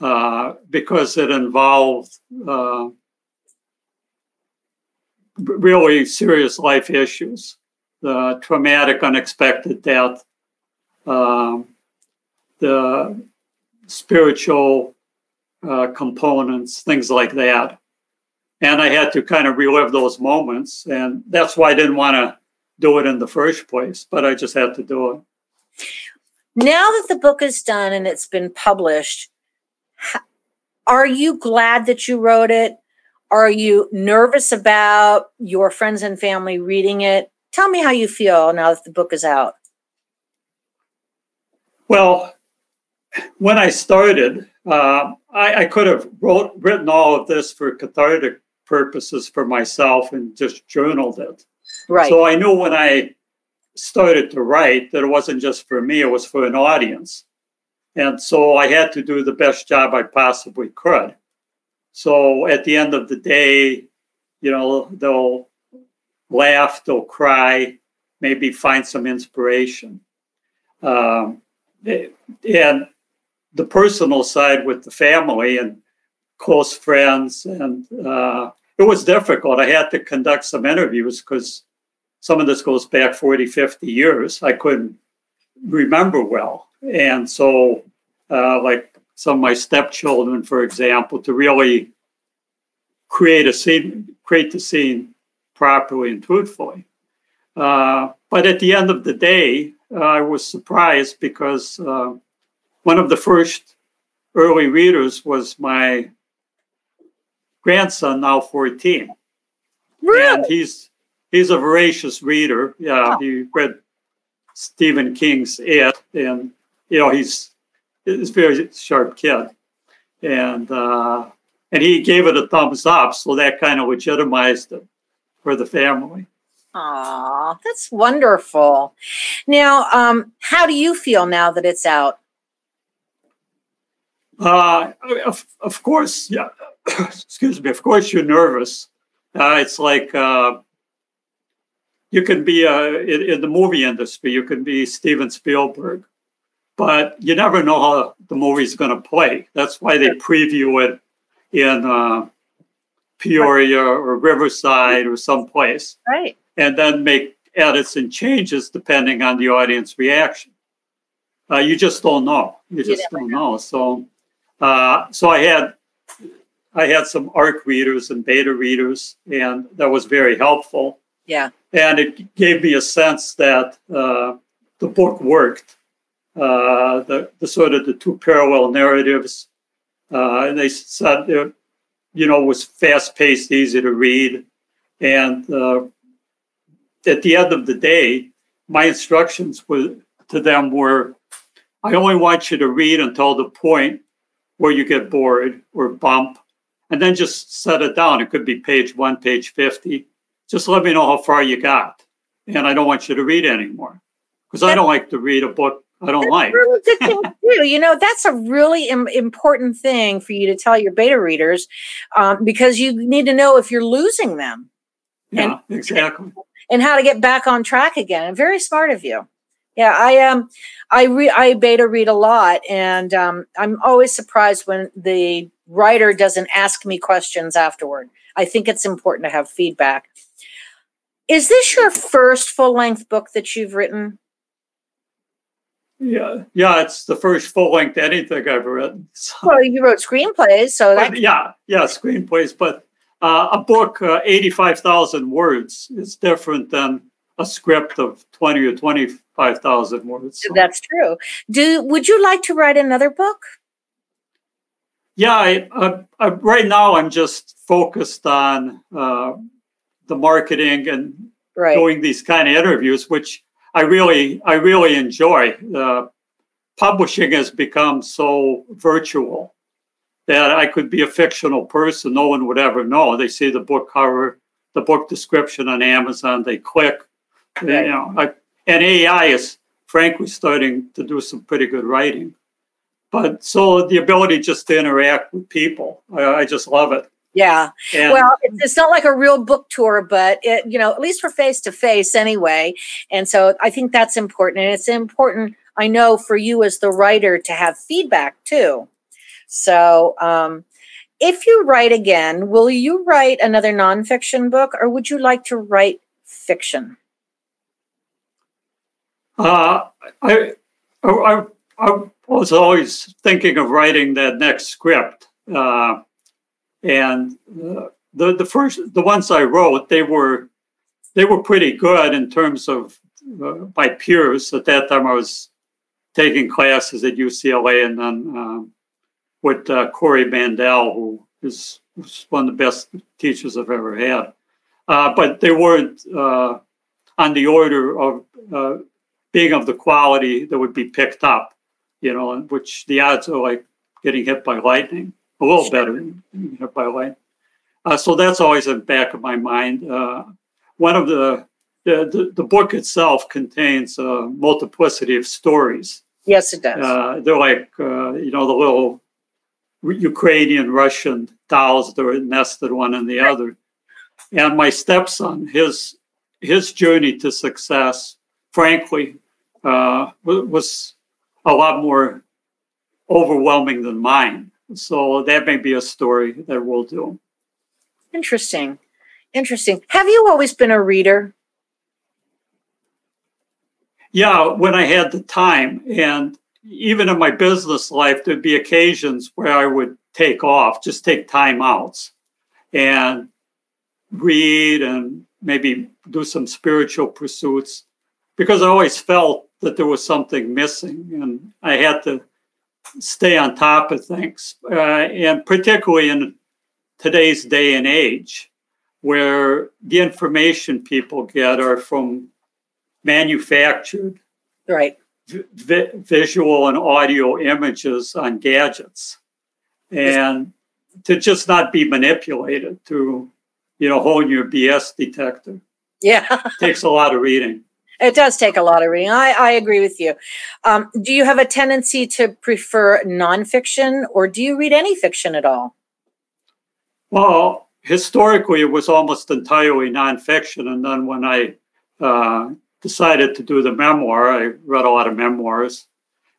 uh, 0.00 0.54
because 0.70 1.18
it 1.18 1.30
involved 1.30 2.18
uh, 2.46 2.88
really 5.38 6.04
serious 6.04 6.58
life 6.58 6.90
issues, 6.90 7.56
the 8.02 8.38
traumatic, 8.42 9.02
unexpected 9.02 9.82
death, 9.82 10.24
um, 11.06 11.66
the 12.58 13.20
spiritual 13.86 14.94
uh, 15.68 15.88
components, 15.88 16.82
things 16.82 17.10
like 17.10 17.32
that. 17.32 17.78
And 18.60 18.82
I 18.82 18.88
had 18.88 19.12
to 19.12 19.22
kind 19.22 19.46
of 19.46 19.56
relive 19.56 19.92
those 19.92 20.18
moments. 20.18 20.86
And 20.86 21.22
that's 21.28 21.56
why 21.56 21.70
I 21.70 21.74
didn't 21.74 21.96
want 21.96 22.16
to 22.16 22.38
do 22.80 22.98
it 22.98 23.06
in 23.06 23.18
the 23.18 23.28
first 23.28 23.68
place, 23.68 24.06
but 24.08 24.24
I 24.24 24.34
just 24.34 24.54
had 24.54 24.74
to 24.74 24.82
do 24.82 25.12
it. 25.12 25.20
Now 26.56 26.90
that 26.90 27.06
the 27.08 27.16
book 27.16 27.40
is 27.40 27.62
done 27.62 27.92
and 27.92 28.06
it's 28.06 28.26
been 28.26 28.52
published, 28.52 29.30
are 30.86 31.06
you 31.06 31.38
glad 31.38 31.86
that 31.86 32.08
you 32.08 32.18
wrote 32.18 32.50
it? 32.50 32.78
Are 33.30 33.50
you 33.50 33.88
nervous 33.92 34.52
about 34.52 35.26
your 35.38 35.70
friends 35.70 36.02
and 36.02 36.18
family 36.18 36.58
reading 36.58 37.02
it? 37.02 37.30
Tell 37.52 37.68
me 37.68 37.82
how 37.82 37.90
you 37.90 38.08
feel 38.08 38.52
now 38.52 38.72
that 38.72 38.84
the 38.84 38.90
book 38.90 39.12
is 39.12 39.24
out. 39.24 39.54
Well, 41.88 42.34
when 43.38 43.58
I 43.58 43.70
started, 43.70 44.48
uh, 44.66 45.12
I, 45.32 45.54
I, 45.54 45.64
could 45.64 45.86
have 45.86 46.08
wrote, 46.20 46.52
written 46.58 46.88
all 46.88 47.18
of 47.18 47.26
this 47.26 47.52
for 47.52 47.74
cathartic 47.74 48.40
purposes 48.66 49.28
for 49.28 49.46
myself 49.46 50.12
and 50.12 50.36
just 50.36 50.68
journaled 50.68 51.18
it. 51.18 51.44
Right. 51.88 52.08
So 52.08 52.24
I 52.24 52.36
knew 52.36 52.54
when 52.54 52.74
I 52.74 53.14
started 53.76 54.30
to 54.32 54.42
write 54.42 54.92
that 54.92 55.04
it 55.04 55.08
wasn't 55.08 55.40
just 55.40 55.66
for 55.66 55.80
me, 55.80 56.00
it 56.00 56.10
was 56.10 56.26
for 56.26 56.46
an 56.46 56.54
audience. 56.54 57.24
And 57.96 58.20
so 58.20 58.56
I 58.56 58.66
had 58.68 58.92
to 58.92 59.02
do 59.02 59.24
the 59.24 59.32
best 59.32 59.66
job 59.66 59.94
I 59.94 60.02
possibly 60.02 60.68
could. 60.68 61.16
So 61.98 62.46
at 62.46 62.62
the 62.62 62.76
end 62.76 62.94
of 62.94 63.08
the 63.08 63.16
day, 63.16 63.82
you 64.40 64.52
know, 64.52 64.88
they'll 64.92 65.48
laugh, 66.30 66.84
they'll 66.84 67.02
cry, 67.02 67.76
maybe 68.20 68.52
find 68.52 68.86
some 68.86 69.04
inspiration. 69.04 69.98
Um, 70.80 71.42
and 71.84 72.86
the 73.52 73.64
personal 73.68 74.22
side 74.22 74.64
with 74.64 74.84
the 74.84 74.92
family 74.92 75.58
and 75.58 75.78
close 76.38 76.72
friends, 76.72 77.46
and 77.46 77.84
uh, 78.06 78.52
it 78.78 78.84
was 78.84 79.02
difficult. 79.02 79.58
I 79.58 79.66
had 79.66 79.90
to 79.90 79.98
conduct 79.98 80.44
some 80.44 80.66
interviews 80.66 81.20
because 81.20 81.64
some 82.20 82.40
of 82.40 82.46
this 82.46 82.62
goes 82.62 82.86
back 82.86 83.16
40, 83.16 83.46
50 83.46 83.88
years. 83.88 84.40
I 84.40 84.52
couldn't 84.52 84.96
remember 85.66 86.22
well. 86.22 86.68
And 86.80 87.28
so, 87.28 87.82
uh, 88.30 88.62
like 88.62 88.97
some 89.18 89.38
of 89.38 89.40
my 89.40 89.52
stepchildren, 89.52 90.44
for 90.44 90.62
example, 90.62 91.20
to 91.20 91.32
really 91.32 91.90
create 93.08 93.48
a 93.48 93.52
scene, 93.52 94.14
create 94.22 94.52
the 94.52 94.60
scene 94.60 95.12
properly 95.54 96.12
and 96.12 96.22
truthfully. 96.22 96.84
Uh, 97.56 98.12
but 98.30 98.46
at 98.46 98.60
the 98.60 98.72
end 98.72 98.90
of 98.90 99.02
the 99.02 99.12
day, 99.12 99.72
uh, 99.92 99.98
I 99.98 100.20
was 100.20 100.46
surprised 100.46 101.18
because 101.18 101.80
uh, 101.80 102.14
one 102.84 102.96
of 102.96 103.08
the 103.08 103.16
first 103.16 103.74
early 104.36 104.68
readers 104.68 105.24
was 105.24 105.58
my 105.58 106.08
grandson, 107.62 108.20
now 108.20 108.40
14. 108.40 109.12
Really? 110.00 110.22
And 110.32 110.46
he's 110.46 110.90
he's 111.32 111.50
a 111.50 111.58
voracious 111.58 112.22
reader. 112.22 112.76
Yeah, 112.78 113.16
oh. 113.16 113.18
he 113.18 113.46
read 113.52 113.80
Stephen 114.54 115.12
King's 115.12 115.58
It, 115.58 116.00
and 116.14 116.52
you 116.88 117.00
know 117.00 117.10
he's 117.10 117.50
a 118.08 118.24
very 118.26 118.70
sharp 118.72 119.16
kid, 119.16 119.48
and 120.22 120.70
uh, 120.70 121.30
and 121.72 121.82
he 121.82 122.00
gave 122.00 122.26
it 122.26 122.36
a 122.36 122.46
thumbs 122.48 122.86
up, 122.86 123.14
so 123.14 123.34
that 123.36 123.60
kind 123.60 123.80
of 123.80 123.88
legitimized 123.88 124.72
it 124.72 124.84
for 125.42 125.56
the 125.56 125.66
family. 125.66 126.26
Aw, 126.74 127.58
that's 127.64 127.90
wonderful. 127.90 128.94
Now, 129.46 129.86
um, 129.92 130.32
how 130.38 130.66
do 130.66 130.74
you 130.74 130.94
feel 130.94 131.26
now 131.26 131.50
that 131.50 131.64
it's 131.64 131.86
out? 131.86 132.18
Uh, 134.38 134.92
of, 135.26 135.44
of 135.60 135.82
course, 135.82 136.30
yeah. 136.30 136.48
Excuse 136.98 137.60
me. 137.62 137.70
Of 137.70 137.82
course, 137.82 138.12
you're 138.12 138.24
nervous. 138.24 138.88
Uh, 139.34 139.58
it's 139.60 139.78
like 139.78 140.14
uh, 140.14 140.58
you 142.10 142.22
can 142.22 142.44
be 142.44 142.66
uh, 142.66 143.00
in, 143.00 143.22
in, 143.22 143.40
the 143.40 143.48
movie 143.48 143.84
industry. 143.84 144.30
You 144.30 144.44
can 144.44 144.64
be 144.64 144.86
Steven 144.86 145.30
Spielberg, 145.30 146.04
but 146.78 147.22
you 147.22 147.34
never 147.34 147.62
know 147.62 147.78
how 147.78 148.14
the 148.28 148.36
movie's 148.36 148.74
going 148.74 148.90
to 148.90 149.06
play. 149.06 149.46
That's 149.52 149.82
why 149.82 149.98
they 149.98 150.08
preview 150.10 150.82
it 150.88 150.98
in 151.52 151.84
uh, 151.84 152.28
Peoria 153.18 153.82
or 153.82 154.16
Riverside 154.16 155.06
or 155.06 155.18
someplace. 155.18 155.98
Right 156.08 156.38
and 156.58 156.76
then 156.76 157.02
make 157.02 157.38
edits 157.54 157.96
and 157.96 158.12
changes 158.12 158.68
depending 158.68 159.22
on 159.22 159.38
the 159.38 159.48
audience 159.48 159.98
reaction. 159.98 160.52
Uh, 161.50 161.58
you 161.58 161.76
just 161.76 162.02
don't 162.02 162.26
know. 162.26 162.58
You 162.68 162.84
just 162.84 163.06
you 163.10 163.18
don't 163.18 163.30
know. 163.30 163.52
know. 163.52 163.56
So, 163.56 164.04
uh, 164.60 165.06
so 165.10 165.30
I 165.30 165.38
had 165.38 165.74
I 166.74 166.86
had 166.86 167.06
some 167.06 167.30
ARC 167.34 167.64
readers 167.64 168.10
and 168.10 168.22
beta 168.22 168.52
readers, 168.52 169.16
and 169.30 169.66
that 169.76 169.88
was 169.88 170.04
very 170.04 170.36
helpful. 170.36 170.98
Yeah, 171.24 171.48
and 171.72 171.98
it 171.98 172.34
gave 172.34 172.62
me 172.62 172.74
a 172.74 172.82
sense 172.82 173.34
that 173.36 173.78
uh, 173.94 174.36
the 174.78 174.88
book 174.88 175.22
worked. 175.22 175.76
Uh, 176.38 177.00
the 177.00 177.30
the 177.40 177.46
sort 177.46 177.74
of 177.74 177.84
the 177.86 177.94
two 177.94 178.18
parallel 178.18 178.70
narratives 178.70 179.48
Uh, 180.10 180.48
and 180.48 180.58
they 180.58 180.68
said, 180.68 181.28
it, 181.28 181.52
you 182.14 182.26
know, 182.26 182.42
was 182.42 182.64
fast 182.64 183.16
paced, 183.16 183.52
easy 183.52 183.80
to 183.80 183.92
read. 183.92 184.46
And 185.00 185.48
uh, 185.50 185.82
at 187.06 187.22
the 187.22 187.36
end 187.36 187.52
of 187.52 187.66
the 187.66 187.74
day, 187.74 188.30
my 188.68 188.84
instructions 188.84 189.68
were, 189.68 189.96
to 190.28 190.40
them 190.40 190.70
were 190.70 191.16
I 191.82 191.94
only 191.94 192.16
want 192.16 192.50
you 192.50 192.58
to 192.58 192.68
read 192.68 193.00
until 193.00 193.34
the 193.34 193.50
point 193.50 194.02
where 194.56 194.72
you 194.72 194.84
get 194.84 195.10
bored 195.10 195.62
or 195.72 195.88
bump, 195.90 196.38
and 196.90 197.00
then 197.00 197.14
just 197.14 197.62
set 197.62 197.82
it 197.82 197.94
down. 197.94 198.20
It 198.20 198.30
could 198.30 198.44
be 198.44 198.56
page 198.56 198.96
one, 198.96 199.16
page 199.18 199.52
50. 199.54 200.06
Just 200.50 200.68
let 200.68 200.82
me 200.82 200.92
know 200.92 201.06
how 201.06 201.22
far 201.22 201.42
you 201.42 201.60
got. 201.60 202.02
And 202.48 202.66
I 202.66 202.74
don't 202.74 202.86
want 202.86 203.08
you 203.08 203.14
to 203.14 203.24
read 203.24 203.46
anymore 203.46 204.00
because 204.50 204.62
I 204.62 204.74
don't 204.74 204.86
like 204.88 205.10
to 205.10 205.18
read 205.18 205.44
a 205.44 205.48
book 205.48 205.84
I 206.00 206.12
don't 206.12 206.30
like. 206.30 206.54
Really 206.54 206.80
good 206.84 206.98
thing 206.98 207.22
to. 207.22 207.66
You 207.66 207.78
know, 207.78 207.98
that's 207.98 208.24
a 208.24 208.32
really 208.32 208.88
Im- 208.88 209.08
important 209.08 209.76
thing 209.76 210.20
for 210.20 210.32
you 210.32 210.46
to 210.46 210.56
tell 210.56 210.78
your 210.78 210.92
beta 210.92 211.20
readers 211.20 211.66
um, 212.16 212.44
because 212.44 212.78
you 212.78 212.92
need 212.92 213.26
to 213.26 213.34
know 213.34 213.56
if 213.56 213.70
you're 213.70 213.84
losing 213.84 214.36
them. 214.36 214.70
Yeah, 215.30 215.58
and, 215.68 215.78
exactly. 215.78 216.32
And 216.70 216.82
how 216.82 216.96
to 216.96 217.02
get 217.02 217.20
back 217.20 217.46
on 217.46 217.64
track 217.64 217.96
again. 217.96 218.24
And 218.24 218.36
very 218.36 218.60
smart 218.60 218.90
of 218.90 219.02
you. 219.02 219.26
Yeah, 219.76 219.94
I 219.96 220.18
um, 220.18 220.50
I 220.90 221.04
re- 221.04 221.30
I 221.30 221.54
beta 221.54 221.86
read 221.86 222.08
a 222.08 222.14
lot, 222.14 222.62
and 222.68 223.14
um, 223.14 223.46
I'm 223.56 223.80
always 223.82 224.12
surprised 224.12 224.66
when 224.66 224.90
the 224.96 225.48
writer 225.68 226.12
doesn't 226.12 226.48
ask 226.54 226.84
me 226.84 226.98
questions 226.98 227.54
afterward. 227.54 228.10
I 228.36 228.44
think 228.44 228.68
it's 228.68 228.84
important 228.84 229.26
to 229.26 229.30
have 229.30 229.48
feedback. 229.48 230.08
Is 231.28 231.48
this 231.48 231.76
your 231.76 231.90
first 231.90 232.50
full 232.50 232.72
length 232.72 233.08
book 233.08 233.28
that 233.34 233.54
you've 233.54 233.74
written? 233.74 234.18
Yeah, 236.00 236.44
yeah, 236.54 236.80
it's 236.82 237.06
the 237.06 237.16
first 237.16 237.52
full 237.52 237.72
length 237.72 237.98
anything 237.98 238.48
I've 238.48 238.66
written. 238.66 239.08
So. 239.14 239.36
Well, 239.42 239.64
you 239.64 239.82
wrote 239.82 239.98
screenplays, 239.98 240.70
so 240.70 240.94
that 240.94 241.18
yeah, 241.18 241.52
yeah, 241.66 241.82
screenplays, 241.82 242.56
but 242.56 242.86
uh, 243.20 243.48
a 243.50 243.58
book 243.58 244.00
uh, 244.00 244.20
eighty-five 244.24 244.78
thousand 244.78 245.28
words 245.28 245.90
is 245.96 246.14
different 246.14 246.70
than 246.70 247.02
a 247.38 247.44
script 247.44 247.98
of 247.98 248.24
twenty 248.30 248.60
or 248.60 248.76
twenty-five 248.76 249.58
thousand 249.58 250.06
words. 250.06 250.40
So. 250.40 250.52
That's 250.54 250.80
true. 250.80 251.16
Do 251.50 251.82
would 251.82 252.06
you 252.06 252.22
like 252.22 252.42
to 252.42 252.54
write 252.54 252.76
another 252.76 253.10
book? 253.10 253.42
Yeah, 255.16 255.34
I, 255.34 255.68
I, 255.72 256.04
I, 256.20 256.28
right 256.28 256.66
now 256.68 256.94
I'm 256.94 257.10
just 257.10 257.56
focused 257.66 258.24
on 258.24 258.84
uh, 258.96 259.32
the 260.06 260.14
marketing 260.14 260.88
and 260.88 261.30
right. 261.56 261.74
doing 261.74 262.00
these 262.00 262.22
kind 262.22 262.48
of 262.48 262.54
interviews, 262.54 263.10
which 263.10 263.42
I 263.78 263.82
really, 263.82 264.42
I 264.44 264.54
really 264.54 264.96
enjoy. 264.96 265.52
Uh, 265.72 266.08
publishing 266.76 267.30
has 267.30 267.48
become 267.48 268.02
so 268.02 268.64
virtual 268.70 269.54
that 270.26 270.50
I 270.50 270.66
could 270.66 270.90
be 270.90 271.02
a 271.02 271.06
fictional 271.06 271.64
person. 271.64 272.12
No 272.12 272.26
one 272.26 272.48
would 272.48 272.58
ever 272.58 272.82
know. 272.82 273.16
They 273.16 273.28
see 273.28 273.52
the 273.52 273.60
book 273.60 273.88
cover, 273.92 274.40
the 274.74 274.80
book 274.80 275.08
description 275.08 275.68
on 275.68 275.80
Amazon. 275.80 276.42
They 276.42 276.58
click. 276.58 277.02
They, 277.62 277.84
you 277.84 277.90
know, 277.90 278.12
I, 278.16 278.32
and 278.66 278.82
AI 278.82 279.26
is 279.26 279.58
frankly 279.86 280.26
starting 280.26 280.88
to 280.94 281.04
do 281.04 281.20
some 281.20 281.42
pretty 281.42 281.68
good 281.68 281.84
writing. 281.84 282.34
But 283.12 283.44
so 283.44 283.86
the 283.86 283.98
ability 283.98 284.40
just 284.40 284.66
to 284.66 284.76
interact 284.76 285.32
with 285.32 285.48
people, 285.48 286.02
I, 286.12 286.24
I 286.24 286.44
just 286.46 286.66
love 286.66 286.90
it. 286.90 287.08
Yeah. 287.38 287.70
And 287.94 288.12
well, 288.12 288.36
it's 288.42 288.76
not 288.76 288.90
like 288.90 289.04
a 289.04 289.14
real 289.14 289.44
book 289.44 289.68
tour, 289.68 290.02
but 290.02 290.40
it, 290.42 290.66
you 290.66 290.78
know, 290.78 290.92
at 290.92 291.00
least 291.00 291.20
for 291.20 291.30
face 291.30 291.60
to 291.62 291.72
face 291.72 292.14
anyway. 292.14 292.74
And 293.10 293.28
so 293.28 293.54
I 293.60 293.70
think 293.70 293.92
that's 293.92 294.16
important. 294.16 294.64
And 294.64 294.74
it's 294.74 294.88
important, 294.88 295.54
I 295.76 295.86
know, 295.86 296.16
for 296.16 296.36
you 296.36 296.64
as 296.64 296.80
the 296.80 296.90
writer 296.90 297.38
to 297.38 297.52
have 297.52 297.78
feedback 297.78 298.42
too. 298.44 298.88
So, 299.46 300.14
um, 300.20 300.64
if 301.20 301.46
you 301.46 301.64
write 301.64 301.92
again, 301.92 302.48
will 302.48 302.70
you 302.70 303.04
write 303.04 303.38
another 303.40 303.72
nonfiction 303.72 304.50
book 304.50 304.72
or 304.80 304.88
would 304.88 305.10
you 305.10 305.18
like 305.18 305.44
to 305.44 305.56
write 305.56 306.00
fiction? 306.24 306.96
Uh, 309.36 309.86
I, 310.22 310.52
I, 311.02 311.44
I 311.78 312.02
was 312.26 312.52
always 312.52 313.14
thinking 313.22 313.56
of 313.58 313.70
writing 313.70 314.14
that 314.14 314.38
next 314.38 314.66
script. 314.66 315.28
Uh, 315.52 316.02
and 316.82 317.36
the 317.50 318.34
the 318.34 318.44
first 318.44 318.80
the 318.94 319.02
ones 319.02 319.30
I 319.30 319.42
wrote 319.44 319.88
they 319.88 320.02
were 320.02 320.48
they 321.14 321.24
were 321.24 321.42
pretty 321.42 321.72
good 321.72 322.14
in 322.14 322.30
terms 322.30 322.68
of 322.68 322.98
uh, 323.42 323.66
my 323.76 323.88
peers 323.88 324.52
at 324.52 324.64
that 324.66 324.88
time. 324.88 325.06
I 325.06 325.14
was 325.14 325.50
taking 326.14 326.48
classes 326.48 327.04
at 327.04 327.16
UCLA 327.16 327.84
and 327.84 327.98
then 327.98 328.36
um, 328.36 328.72
with 329.42 329.68
uh, 329.70 329.90
Corey 329.90 330.24
Mandell, 330.24 330.94
who 330.94 331.26
is 331.42 331.80
one 332.28 332.48
of 332.48 332.56
the 332.56 332.64
best 332.64 332.90
teachers 333.18 333.56
I've 333.56 333.70
ever 333.70 333.96
had. 333.96 334.32
Uh, 334.86 335.12
but 335.14 335.40
they 335.40 335.50
weren't 335.50 336.00
uh, 336.14 336.58
on 337.18 337.34
the 337.34 337.46
order 337.46 337.98
of 338.00 338.24
uh, 338.52 338.76
being 339.32 339.52
of 339.52 339.66
the 339.66 339.74
quality 339.74 340.44
that 340.46 340.58
would 340.58 340.72
be 340.72 340.84
picked 340.84 341.24
up, 341.24 341.54
you 342.00 342.12
know, 342.12 342.40
which 342.42 342.86
the 342.86 343.00
odds 343.00 343.28
are 343.28 343.40
like 343.40 343.64
getting 344.02 344.24
hit 344.24 344.44
by 344.44 344.58
lightning 344.58 345.12
a 345.40 345.44
little 345.44 345.70
better 345.70 345.92
by 346.74 346.84
the 346.84 346.90
way. 346.90 347.14
Uh, 347.84 347.96
so 347.96 348.14
that's 348.14 348.40
always 348.40 348.66
in 348.66 348.78
the 348.78 348.84
back 348.84 349.14
of 349.14 349.20
my 349.20 349.36
mind. 349.36 349.90
Uh, 349.90 350.24
one 350.76 350.96
of 350.96 351.06
the, 351.06 351.46
the, 351.84 352.08
the, 352.10 352.32
the, 352.34 352.44
book 352.44 352.74
itself 352.74 353.28
contains 353.28 353.98
a 353.98 354.28
multiplicity 354.28 355.16
of 355.16 355.26
stories. 355.26 356.02
Yes, 356.24 356.52
it 356.52 356.62
does. 356.62 356.84
Uh, 356.84 357.20
they're 357.20 357.38
like, 357.38 357.70
uh, 357.80 358.12
you 358.12 358.30
know, 358.30 358.46
the 358.46 358.52
little 358.52 359.00
Ukrainian 359.82 360.70
Russian 360.70 361.28
dolls 361.48 361.94
that 361.94 362.04
are 362.04 362.18
nested 362.18 362.72
one 362.72 362.94
in 362.94 363.06
the 363.06 363.20
other. 363.20 363.56
And 364.32 364.56
my 364.56 364.70
stepson, 364.70 365.46
his 365.46 365.96
his 366.40 366.72
journey 366.72 367.16
to 367.18 367.32
success, 367.32 368.16
frankly, 368.52 369.16
uh, 369.64 370.10
was 370.24 370.94
a 371.44 371.52
lot 371.52 371.82
more 371.82 372.22
overwhelming 373.10 373.82
than 373.82 373.98
mine. 373.98 374.50
So 374.74 375.22
that 375.22 375.46
may 375.46 375.56
be 375.56 375.72
a 375.74 375.80
story 375.80 376.32
that 376.32 376.64
we'll 376.64 376.84
do. 376.84 377.18
Interesting. 378.12 378.78
Interesting. 379.32 379.82
Have 379.88 380.06
you 380.06 380.26
always 380.28 380.54
been 380.54 380.70
a 380.70 380.82
reader? 380.82 381.34
Yeah, 384.12 384.52
when 384.52 384.74
I 384.74 384.84
had 384.84 385.12
the 385.12 385.22
time. 385.22 385.82
And 385.90 386.38
even 386.64 387.08
in 387.08 387.18
my 387.18 387.30
business 387.30 387.90
life, 387.90 388.24
there'd 388.24 388.42
be 388.42 388.56
occasions 388.56 389.32
where 389.34 389.52
I 389.52 389.66
would 389.66 389.96
take 390.14 390.42
off, 390.42 390.82
just 390.82 391.04
take 391.04 391.28
time 391.28 391.62
outs 391.62 392.12
and 392.72 393.28
read 394.10 394.82
and 394.82 395.24
maybe 395.42 395.90
do 396.10 396.24
some 396.24 396.46
spiritual 396.46 397.06
pursuits 397.06 397.84
because 398.36 398.62
I 398.62 398.66
always 398.66 398.98
felt 398.98 399.48
that 399.60 399.76
there 399.76 399.86
was 399.86 400.04
something 400.04 400.54
missing 400.54 401.10
and 401.12 401.52
I 401.62 401.76
had 401.76 402.02
to 402.04 402.22
stay 403.00 403.36
on 403.36 403.54
top 403.54 403.90
of 403.90 404.04
things, 404.04 404.56
uh, 404.70 404.74
and 404.74 405.44
particularly 405.44 406.10
in 406.10 406.34
today's 406.98 407.44
day 407.44 407.74
and 407.74 407.86
age, 407.86 408.50
where 409.00 409.70
the 409.82 410.00
information 410.00 410.82
people 410.82 411.24
get 411.24 411.60
are 411.60 411.76
from 411.76 412.28
manufactured, 413.04 414.18
right, 414.68 414.96
vi- 415.28 415.90
visual 415.94 416.68
and 416.68 416.76
audio 416.76 417.38
images 417.38 418.14
on 418.14 418.38
gadgets, 418.38 419.18
and 419.90 420.52
to 421.04 421.18
just 421.18 421.48
not 421.48 421.72
be 421.72 421.88
manipulated 421.88 422.84
to, 422.86 423.30
you 423.78 423.88
know, 423.88 424.00
hone 424.00 424.30
your 424.30 424.44
BS 424.44 424.96
detector. 424.96 425.60
Yeah, 426.02 426.42
takes 426.60 426.82
a 426.82 426.90
lot 426.90 427.14
of 427.14 427.20
reading. 427.20 427.64
It 428.00 428.14
does 428.14 428.36
take 428.36 428.56
a 428.56 428.62
lot 428.62 428.82
of 428.82 428.90
reading. 428.90 429.10
I, 429.10 429.34
I 429.36 429.50
agree 429.52 429.80
with 429.80 429.98
you. 429.98 430.14
Um, 430.64 430.90
do 431.02 431.12
you 431.12 431.24
have 431.24 431.38
a 431.38 431.44
tendency 431.44 432.06
to 432.08 432.28
prefer 432.28 433.02
nonfiction 433.04 434.04
or 434.12 434.28
do 434.28 434.42
you 434.42 434.56
read 434.56 434.72
any 434.72 434.94
fiction 434.94 435.34
at 435.34 435.44
all? 435.44 435.74
Well, 437.10 437.68
historically, 437.80 438.60
it 438.60 438.70
was 438.70 438.88
almost 438.88 439.30
entirely 439.30 439.90
nonfiction. 439.90 440.68
And 440.72 440.84
then 440.84 441.06
when 441.06 441.24
I 441.24 441.54
uh, 442.00 442.50
decided 442.82 443.34
to 443.34 443.42
do 443.42 443.62
the 443.62 443.72
memoir, 443.72 444.30
I 444.30 444.52
read 444.64 444.84
a 444.84 444.90
lot 444.90 445.08
of 445.08 445.16
memoirs. 445.16 445.86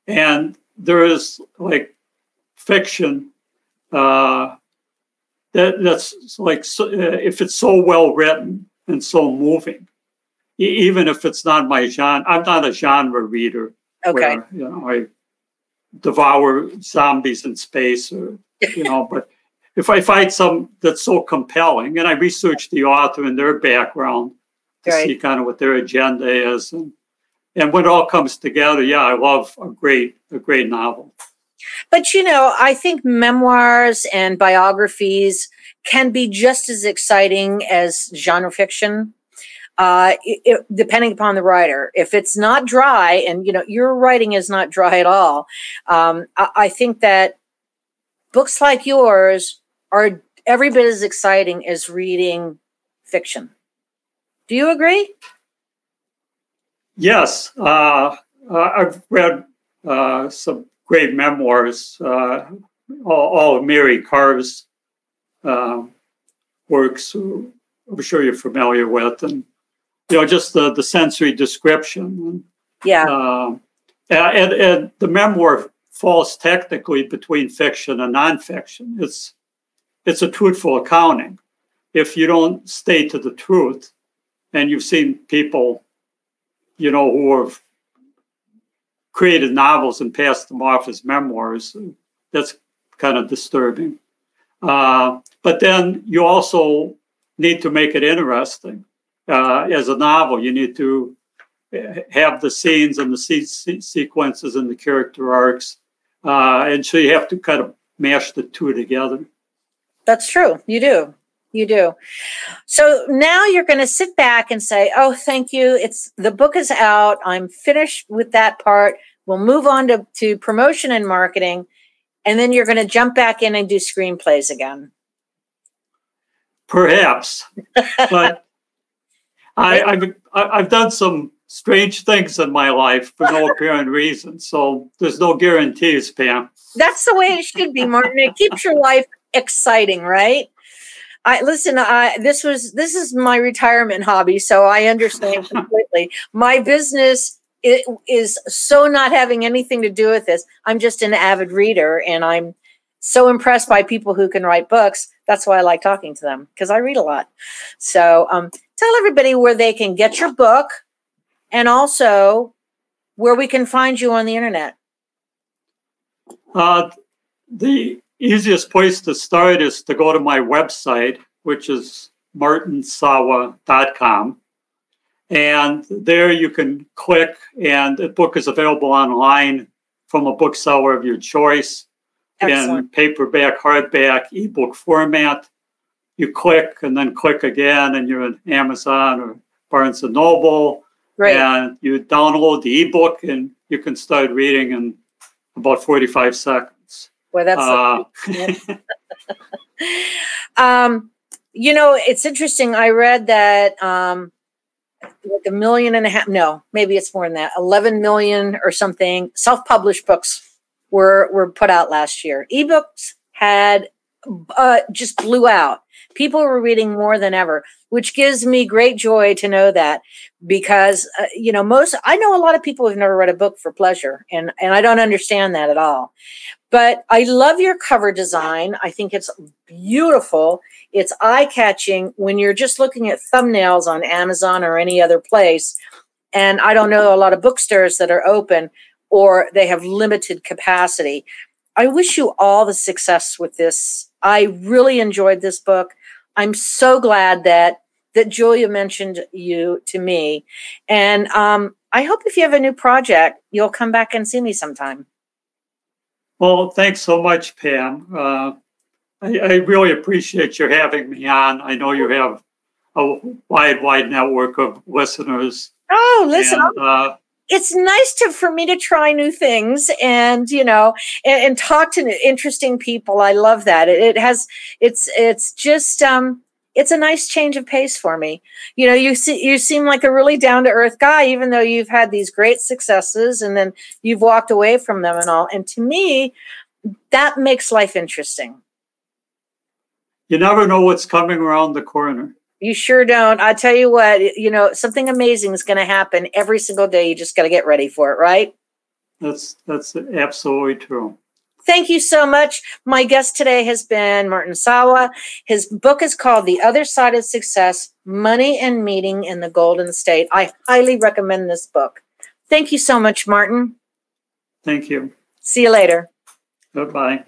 And 0.07 0.57
there 0.77 1.03
is 1.03 1.41
like 1.57 1.95
fiction 2.55 3.31
uh, 3.91 4.55
that, 5.51 5.83
that's 5.83 6.39
like, 6.39 6.63
so, 6.63 6.85
uh, 6.85 7.17
if 7.21 7.41
it's 7.41 7.55
so 7.55 7.81
well 7.81 8.15
written 8.15 8.69
and 8.87 9.03
so 9.03 9.29
moving 9.29 9.89
even 10.59 11.07
if 11.07 11.25
it's 11.25 11.45
not 11.45 11.67
my 11.67 11.87
genre. 11.87 12.27
I'm 12.27 12.43
not 12.43 12.67
a 12.67 12.71
genre 12.71 13.21
reader. 13.21 13.73
Okay. 14.05 14.37
Where, 14.37 14.47
you 14.51 14.69
know, 14.69 14.89
I 14.89 15.05
devour 15.99 16.69
zombies 16.81 17.45
in 17.45 17.55
space, 17.55 18.11
or 18.11 18.37
you 18.75 18.83
know, 18.83 19.07
but 19.09 19.29
if 19.75 19.89
I 19.89 20.01
find 20.01 20.31
some 20.31 20.69
that's 20.81 21.01
so 21.01 21.21
compelling, 21.21 21.97
and 21.97 22.07
I 22.07 22.13
research 22.13 22.69
the 22.69 22.83
author 22.83 23.23
and 23.23 23.39
their 23.39 23.59
background 23.59 24.33
to 24.83 24.91
right. 24.91 25.07
see 25.07 25.15
kind 25.15 25.39
of 25.39 25.45
what 25.45 25.57
their 25.57 25.75
agenda 25.75 26.27
is, 26.27 26.73
and 26.73 26.91
and 27.55 27.73
when 27.73 27.85
it 27.85 27.89
all 27.89 28.05
comes 28.05 28.37
together, 28.37 28.83
yeah, 28.83 29.01
I 29.01 29.17
love 29.17 29.55
a 29.61 29.69
great 29.69 30.17
a 30.31 30.39
great 30.39 30.69
novel. 30.69 31.13
But 31.91 32.13
you 32.13 32.23
know, 32.23 32.53
I 32.59 32.73
think 32.73 33.03
memoirs 33.03 34.05
and 34.13 34.37
biographies 34.37 35.49
can 35.85 36.11
be 36.11 36.27
just 36.27 36.69
as 36.69 36.83
exciting 36.83 37.65
as 37.69 38.11
genre 38.15 38.51
fiction. 38.51 39.13
Uh, 39.79 40.15
it, 40.25 40.41
it, 40.43 40.65
depending 40.75 41.13
upon 41.13 41.35
the 41.35 41.41
writer, 41.41 41.89
if 41.93 42.13
it's 42.13 42.35
not 42.37 42.65
dry, 42.65 43.13
and 43.13 43.47
you 43.47 43.53
know 43.53 43.63
your 43.65 43.95
writing 43.95 44.33
is 44.33 44.49
not 44.49 44.69
dry 44.69 44.99
at 44.99 45.05
all, 45.05 45.47
um, 45.87 46.25
I, 46.35 46.49
I 46.55 46.69
think 46.69 46.99
that 46.99 47.39
books 48.33 48.59
like 48.59 48.85
yours 48.85 49.61
are 49.93 50.21
every 50.45 50.69
bit 50.69 50.85
as 50.85 51.01
exciting 51.01 51.65
as 51.65 51.89
reading 51.89 52.59
fiction. 53.05 53.51
Do 54.49 54.55
you 54.55 54.69
agree? 54.69 55.13
Yes, 56.97 57.53
uh, 57.57 58.17
uh 58.49 58.69
I've 58.75 59.01
read 59.09 59.45
uh, 59.87 60.27
some 60.29 60.65
great 60.85 61.13
memoirs, 61.13 61.97
uh, 62.03 62.45
all, 63.05 63.37
all, 63.37 63.57
of 63.57 63.63
Mary 63.63 64.01
Karr's 64.01 64.65
uh, 65.45 65.83
works. 66.67 67.15
I'm 67.15 67.53
sure 68.01 68.23
you're 68.23 68.33
familiar 68.33 68.87
with, 68.87 69.23
and 69.23 69.45
you 70.09 70.17
know 70.17 70.25
just 70.25 70.53
the 70.53 70.73
the 70.73 70.83
sensory 70.83 71.33
description. 71.33 72.43
Yeah, 72.83 73.05
uh, 73.05 73.57
and, 74.09 74.53
and 74.53 74.91
the 74.99 75.07
memoir 75.07 75.71
falls 75.91 76.37
technically 76.37 77.03
between 77.03 77.49
fiction 77.49 77.99
and 77.99 78.15
nonfiction. 78.15 79.01
It's 79.01 79.33
it's 80.05 80.21
a 80.21 80.31
truthful 80.31 80.77
accounting. 80.77 81.39
If 81.93 82.15
you 82.15 82.27
don't 82.27 82.67
stay 82.69 83.07
to 83.09 83.19
the 83.19 83.31
truth, 83.31 83.91
and 84.53 84.69
you've 84.69 84.83
seen 84.83 85.15
people, 85.27 85.83
you 86.77 86.91
know, 86.91 87.11
who 87.11 87.43
have 87.43 87.59
created 89.11 89.51
novels 89.51 90.01
and 90.01 90.13
passed 90.13 90.47
them 90.47 90.61
off 90.61 90.87
as 90.87 91.03
memoirs. 91.03 91.75
That's 92.31 92.57
kind 92.97 93.17
of 93.17 93.27
disturbing. 93.27 93.99
Uh, 94.61 95.19
but 95.41 95.59
then 95.59 96.03
you 96.05 96.25
also 96.25 96.95
need 97.37 97.61
to 97.61 97.69
make 97.69 97.95
it 97.95 98.03
interesting. 98.03 98.85
Uh, 99.29 99.67
as 99.71 99.87
a 99.87 99.97
novel, 99.97 100.43
you 100.43 100.51
need 100.51 100.75
to 100.75 101.15
have 102.11 102.41
the 102.41 102.49
scenes 102.49 102.97
and 102.97 103.13
the 103.13 103.17
se- 103.17 103.79
sequences 103.79 104.55
and 104.55 104.69
the 104.69 104.75
character 104.75 105.33
arcs. 105.33 105.77
Uh, 106.23 106.65
and 106.67 106.85
so 106.85 106.97
you 106.97 107.13
have 107.13 107.27
to 107.27 107.37
kind 107.37 107.61
of 107.61 107.75
mash 107.97 108.31
the 108.31 108.43
two 108.43 108.73
together. 108.73 109.23
That's 110.05 110.29
true. 110.29 110.61
You 110.65 110.79
do. 110.79 111.13
You 111.51 111.65
do. 111.65 111.95
So 112.65 113.05
now 113.07 113.45
you're 113.45 113.63
going 113.63 113.79
to 113.79 113.87
sit 113.87 114.15
back 114.15 114.51
and 114.51 114.61
say, 114.61 114.91
"Oh, 114.95 115.13
thank 115.13 115.51
you. 115.51 115.75
It's 115.75 116.11
the 116.15 116.31
book 116.31 116.55
is 116.55 116.69
out. 116.69 117.17
I'm 117.25 117.49
finished 117.49 118.05
with 118.07 118.31
that 118.33 118.59
part. 118.59 118.97
We'll 119.25 119.37
move 119.37 119.67
on 119.67 119.87
to, 119.89 120.07
to 120.15 120.37
promotion 120.39 120.91
and 120.91 121.07
marketing. 121.07 121.67
And 122.25 122.39
then 122.39 122.51
you're 122.51 122.65
going 122.65 122.77
to 122.77 122.85
jump 122.85 123.13
back 123.13 123.43
in 123.43 123.55
and 123.55 123.69
do 123.69 123.75
screenplays 123.75 124.49
again. 124.49 124.91
Perhaps. 126.67 127.45
but 128.09 128.45
I, 129.59 129.83
I've, 129.83 130.15
I've 130.33 130.69
done 130.69 130.91
some 130.91 131.31
strange 131.47 132.03
things 132.03 132.39
in 132.39 132.51
my 132.51 132.69
life 132.69 133.13
for 133.15 133.25
no 133.31 133.47
apparent 133.51 133.89
reason. 133.89 134.39
So 134.39 134.89
there's 134.99 135.19
no 135.19 135.35
guarantees, 135.35 136.11
Pam. 136.11 136.49
That's 136.75 137.05
the 137.05 137.15
way 137.15 137.27
it 137.27 137.45
should 137.45 137.73
be, 137.73 137.85
Martin. 137.85 138.19
It 138.19 138.35
keeps 138.35 138.63
your 138.63 138.79
life 138.79 139.05
exciting, 139.33 140.01
right? 140.01 140.47
I 141.25 141.41
listen. 141.41 141.77
I 141.77 142.17
this 142.19 142.43
was 142.43 142.71
this 142.73 142.95
is 142.95 143.13
my 143.13 143.35
retirement 143.35 144.03
hobby, 144.03 144.39
so 144.39 144.65
I 144.65 144.85
understand 144.85 145.49
completely. 145.49 146.11
my 146.31 146.59
business 146.59 147.39
it 147.61 147.85
is 148.07 148.39
so 148.47 148.87
not 148.87 149.11
having 149.11 149.45
anything 149.45 149.81
to 149.81 149.89
do 149.89 150.09
with 150.09 150.25
this. 150.25 150.45
I'm 150.65 150.79
just 150.79 151.01
an 151.01 151.13
avid 151.13 151.51
reader 151.51 152.01
and 152.07 152.23
I'm 152.23 152.55
so 153.01 153.29
impressed 153.29 153.67
by 153.69 153.83
people 153.83 154.13
who 154.13 154.29
can 154.29 154.45
write 154.45 154.69
books. 154.69 155.09
That's 155.27 155.45
why 155.45 155.57
I 155.57 155.61
like 155.61 155.81
talking 155.81 156.15
to 156.15 156.21
them 156.21 156.47
because 156.53 156.69
I 156.69 156.77
read 156.77 156.97
a 156.97 157.01
lot. 157.01 157.29
So 157.77 158.27
um, 158.31 158.51
tell 158.79 158.95
everybody 158.95 159.35
where 159.35 159.55
they 159.55 159.73
can 159.73 159.93
get 159.93 160.19
your 160.19 160.33
book 160.33 160.67
and 161.51 161.67
also 161.67 162.55
where 163.15 163.35
we 163.35 163.47
can 163.47 163.65
find 163.65 163.99
you 163.99 164.13
on 164.13 164.25
the 164.25 164.35
internet. 164.35 164.77
Uh, 166.55 166.89
the 167.51 167.99
easiest 168.19 168.69
place 168.69 169.01
to 169.01 169.13
start 169.13 169.61
is 169.61 169.83
to 169.83 169.93
go 169.93 170.13
to 170.13 170.19
my 170.19 170.39
website, 170.39 171.19
which 171.43 171.69
is 171.69 172.11
martinsawa.com. 172.37 174.37
And 175.29 175.85
there 175.91 176.31
you 176.31 176.49
can 176.49 176.87
click, 176.95 177.35
and 177.61 177.97
the 177.97 178.09
book 178.09 178.35
is 178.35 178.47
available 178.47 178.91
online 178.91 179.67
from 180.07 180.25
a 180.25 180.35
bookseller 180.35 180.97
of 180.97 181.05
your 181.05 181.17
choice 181.17 181.85
Excellent. 182.39 182.79
in 182.79 182.89
paperback, 182.89 183.59
hardback, 183.59 184.23
ebook 184.31 184.73
format. 184.73 185.47
You 186.19 186.33
click 186.33 186.79
and 186.81 186.97
then 186.97 187.15
click 187.15 187.43
again, 187.43 187.95
and 187.95 188.09
you're 188.09 188.25
in 188.25 188.39
Amazon 188.45 189.21
or 189.21 189.39
Barnes 189.71 190.03
and 190.03 190.13
Noble. 190.13 190.83
Right. 191.17 191.37
And 191.37 191.77
you 191.79 191.97
download 192.01 192.61
the 192.61 192.81
ebook, 192.81 193.23
and 193.23 193.51
you 193.69 193.79
can 193.79 193.95
start 193.95 194.29
reading 194.31 194.73
in 194.73 194.95
about 195.55 195.81
45 195.81 196.35
seconds. 196.35 197.11
Well, 197.31 197.45
that's. 197.45 197.61
Uh, 197.61 198.77
um, 200.61 201.11
you 201.53 201.73
know, 201.73 201.97
it's 201.97 202.25
interesting. 202.25 202.75
I 202.75 202.89
read 202.89 203.27
that 203.27 203.81
um, 203.81 204.33
like 205.03 205.47
a 205.47 205.51
million 205.51 205.95
and 205.95 206.05
a 206.05 206.09
half 206.09 206.27
no 206.27 206.61
maybe 206.73 206.97
it's 206.97 207.13
more 207.13 207.25
than 207.25 207.35
that 207.35 207.51
11 207.57 208.01
million 208.01 208.59
or 208.63 208.71
something 208.71 209.31
self-published 209.35 210.05
books 210.05 210.57
were 210.91 211.29
were 211.31 211.49
put 211.51 211.69
out 211.69 211.89
last 211.89 212.23
year 212.25 212.45
ebooks 212.51 213.13
had 213.31 213.87
uh, 214.57 214.79
just 214.91 215.17
blew 215.17 215.47
out 215.47 215.79
people 216.15 216.41
were 216.41 216.61
reading 216.61 216.93
more 216.93 217.17
than 217.17 217.33
ever 217.33 217.63
which 217.89 218.13
gives 218.13 218.45
me 218.45 218.65
great 218.65 218.97
joy 218.97 219.33
to 219.33 219.47
know 219.47 219.71
that 219.71 220.01
because 220.45 221.09
uh, 221.19 221.25
you 221.35 221.51
know 221.51 221.63
most 221.63 221.95
i 222.03 222.15
know 222.17 222.35
a 222.35 222.41
lot 222.41 222.55
of 222.55 222.63
people 222.63 222.87
who've 222.87 222.97
never 222.97 223.17
read 223.17 223.29
a 223.29 223.33
book 223.33 223.57
for 223.59 223.71
pleasure 223.71 224.25
and 224.31 224.51
and 224.61 224.73
i 224.73 224.81
don't 224.81 224.99
understand 224.99 225.53
that 225.55 225.69
at 225.69 225.77
all 225.77 226.13
but 226.71 227.03
I 227.09 227.23
love 227.23 227.59
your 227.59 227.77
cover 227.77 228.11
design. 228.11 228.75
I 228.83 228.91
think 228.91 229.13
it's 229.13 229.29
beautiful. 229.65 230.61
It's 230.93 231.13
eye 231.21 231.45
catching 231.45 232.13
when 232.15 232.37
you're 232.37 232.53
just 232.53 232.79
looking 232.79 233.09
at 233.09 233.19
thumbnails 233.33 233.87
on 233.87 234.03
Amazon 234.03 234.63
or 234.63 234.77
any 234.77 235.01
other 235.01 235.19
place. 235.19 235.75
And 236.31 236.61
I 236.61 236.73
don't 236.73 236.91
know 236.91 237.13
a 237.13 237.17
lot 237.17 237.33
of 237.33 237.41
bookstores 237.41 237.97
that 237.97 238.11
are 238.11 238.25
open 238.25 238.69
or 239.09 239.49
they 239.53 239.65
have 239.65 239.83
limited 239.83 240.43
capacity. 240.43 241.25
I 241.75 241.87
wish 241.87 242.17
you 242.17 242.33
all 242.37 242.65
the 242.65 242.73
success 242.73 243.39
with 243.39 243.57
this. 243.57 244.08
I 244.21 244.43
really 244.43 244.99
enjoyed 244.99 245.41
this 245.41 245.59
book. 245.59 245.95
I'm 246.35 246.53
so 246.53 246.99
glad 246.99 247.43
that 247.43 247.81
that 248.15 248.29
Julia 248.29 248.67
mentioned 248.67 249.19
you 249.31 249.81
to 249.85 249.99
me. 249.99 250.45
And 250.87 251.27
um, 251.29 251.75
I 251.93 252.03
hope 252.03 252.21
if 252.25 252.37
you 252.37 252.43
have 252.43 252.53
a 252.53 252.59
new 252.59 252.73
project, 252.73 253.39
you'll 253.51 253.69
come 253.69 253.91
back 253.91 254.13
and 254.13 254.27
see 254.27 254.41
me 254.41 254.53
sometime. 254.53 255.05
Well, 256.39 256.71
thanks 256.71 257.01
so 257.01 257.21
much, 257.21 257.55
Pam. 257.57 258.07
Uh, 258.13 258.53
I, 259.21 259.39
I, 259.39 259.53
really 259.55 259.91
appreciate 259.91 260.57
you 260.57 260.69
having 260.69 261.09
me 261.09 261.27
on. 261.27 261.61
I 261.61 261.75
know 261.75 261.91
you 261.91 262.07
have 262.09 262.41
a 262.95 263.19
wide, 263.49 263.83
wide 263.83 264.09
network 264.09 264.57
of 264.57 264.81
listeners. 264.87 265.71
Oh, 265.91 266.25
listen. 266.29 266.59
And, 266.61 266.77
uh, 266.79 267.17
it's 267.49 267.75
nice 267.75 268.13
to 268.13 268.31
for 268.31 268.51
me 268.51 268.65
to 268.65 268.77
try 268.77 269.11
new 269.11 269.31
things 269.31 269.89
and 270.01 270.49
you 270.49 270.63
know 270.63 270.93
and, 271.25 271.43
and 271.43 271.57
talk 271.57 271.91
to 271.91 272.27
interesting 272.27 272.77
people 272.77 273.19
i 273.19 273.31
love 273.31 273.65
that 273.65 273.89
it, 273.89 273.99
it 274.01 274.17
has 274.17 274.47
it's 274.79 275.09
it's 275.17 275.51
just 275.53 276.01
um 276.01 276.41
it's 276.75 276.91
a 276.91 276.97
nice 276.97 277.27
change 277.27 277.57
of 277.57 277.65
pace 277.65 277.97
for 277.97 278.17
me. 278.17 278.41
You 278.75 278.87
know, 278.87 278.93
you 278.93 279.15
see, 279.15 279.43
you 279.43 279.57
seem 279.57 279.85
like 279.85 280.03
a 280.03 280.13
really 280.13 280.37
down 280.37 280.63
to 280.63 280.69
earth 280.69 280.99
guy, 280.99 281.25
even 281.25 281.49
though 281.49 281.59
you've 281.59 281.89
had 281.89 282.09
these 282.09 282.29
great 282.29 282.61
successes 282.61 283.41
and 283.41 283.57
then 283.57 283.73
you've 284.01 284.21
walked 284.21 284.51
away 284.51 284.77
from 284.77 285.01
them 285.01 285.17
and 285.17 285.29
all. 285.29 285.47
And 285.51 285.67
to 285.67 285.81
me, 285.81 286.33
that 287.11 287.37
makes 287.37 287.71
life 287.71 287.95
interesting. 287.95 288.61
You 290.29 290.37
never 290.37 290.67
know 290.67 290.81
what's 290.81 291.05
coming 291.05 291.39
around 291.39 291.73
the 291.73 291.81
corner. 291.81 292.35
You 292.59 292.73
sure 292.73 293.05
don't. 293.05 293.39
I 293.39 293.53
tell 293.53 293.75
you 293.75 293.89
what, 293.89 294.19
you 294.35 294.51
know, 294.51 294.73
something 294.73 295.07
amazing 295.07 295.53
is 295.53 295.63
going 295.63 295.77
to 295.77 295.85
happen 295.85 296.27
every 296.33 296.59
single 296.59 296.87
day. 296.87 297.07
You 297.07 297.15
just 297.15 297.35
got 297.35 297.43
to 297.43 297.49
get 297.49 297.65
ready 297.65 297.87
for 297.87 298.11
it, 298.11 298.19
right? 298.19 298.53
That's 299.21 299.55
that's 299.65 299.95
absolutely 299.95 300.75
true. 300.75 301.17
Thank 301.65 301.89
you 301.89 301.99
so 301.99 302.25
much. 302.25 302.61
My 302.85 303.03
guest 303.03 303.35
today 303.35 303.63
has 303.65 303.83
been 303.83 304.29
Martin 304.29 304.55
Sawa. 304.55 305.11
His 305.45 305.67
book 305.67 306.01
is 306.01 306.15
called 306.15 306.45
The 306.45 306.61
Other 306.61 306.83
Side 306.83 307.13
of 307.15 307.25
Success 307.25 307.93
Money 308.05 308.57
and 308.57 308.83
Meaning 308.83 309.23
in 309.23 309.39
the 309.39 309.49
Golden 309.49 309.93
State. 309.93 310.27
I 310.31 310.51
highly 310.67 310.97
recommend 310.97 311.49
this 311.49 311.67
book. 311.67 312.01
Thank 312.49 312.71
you 312.71 312.77
so 312.77 312.99
much, 312.99 313.27
Martin. 313.27 313.75
Thank 314.63 314.89
you. 314.89 315.13
See 315.41 315.63
you 315.63 315.71
later. 315.71 316.09
Goodbye. 316.73 317.25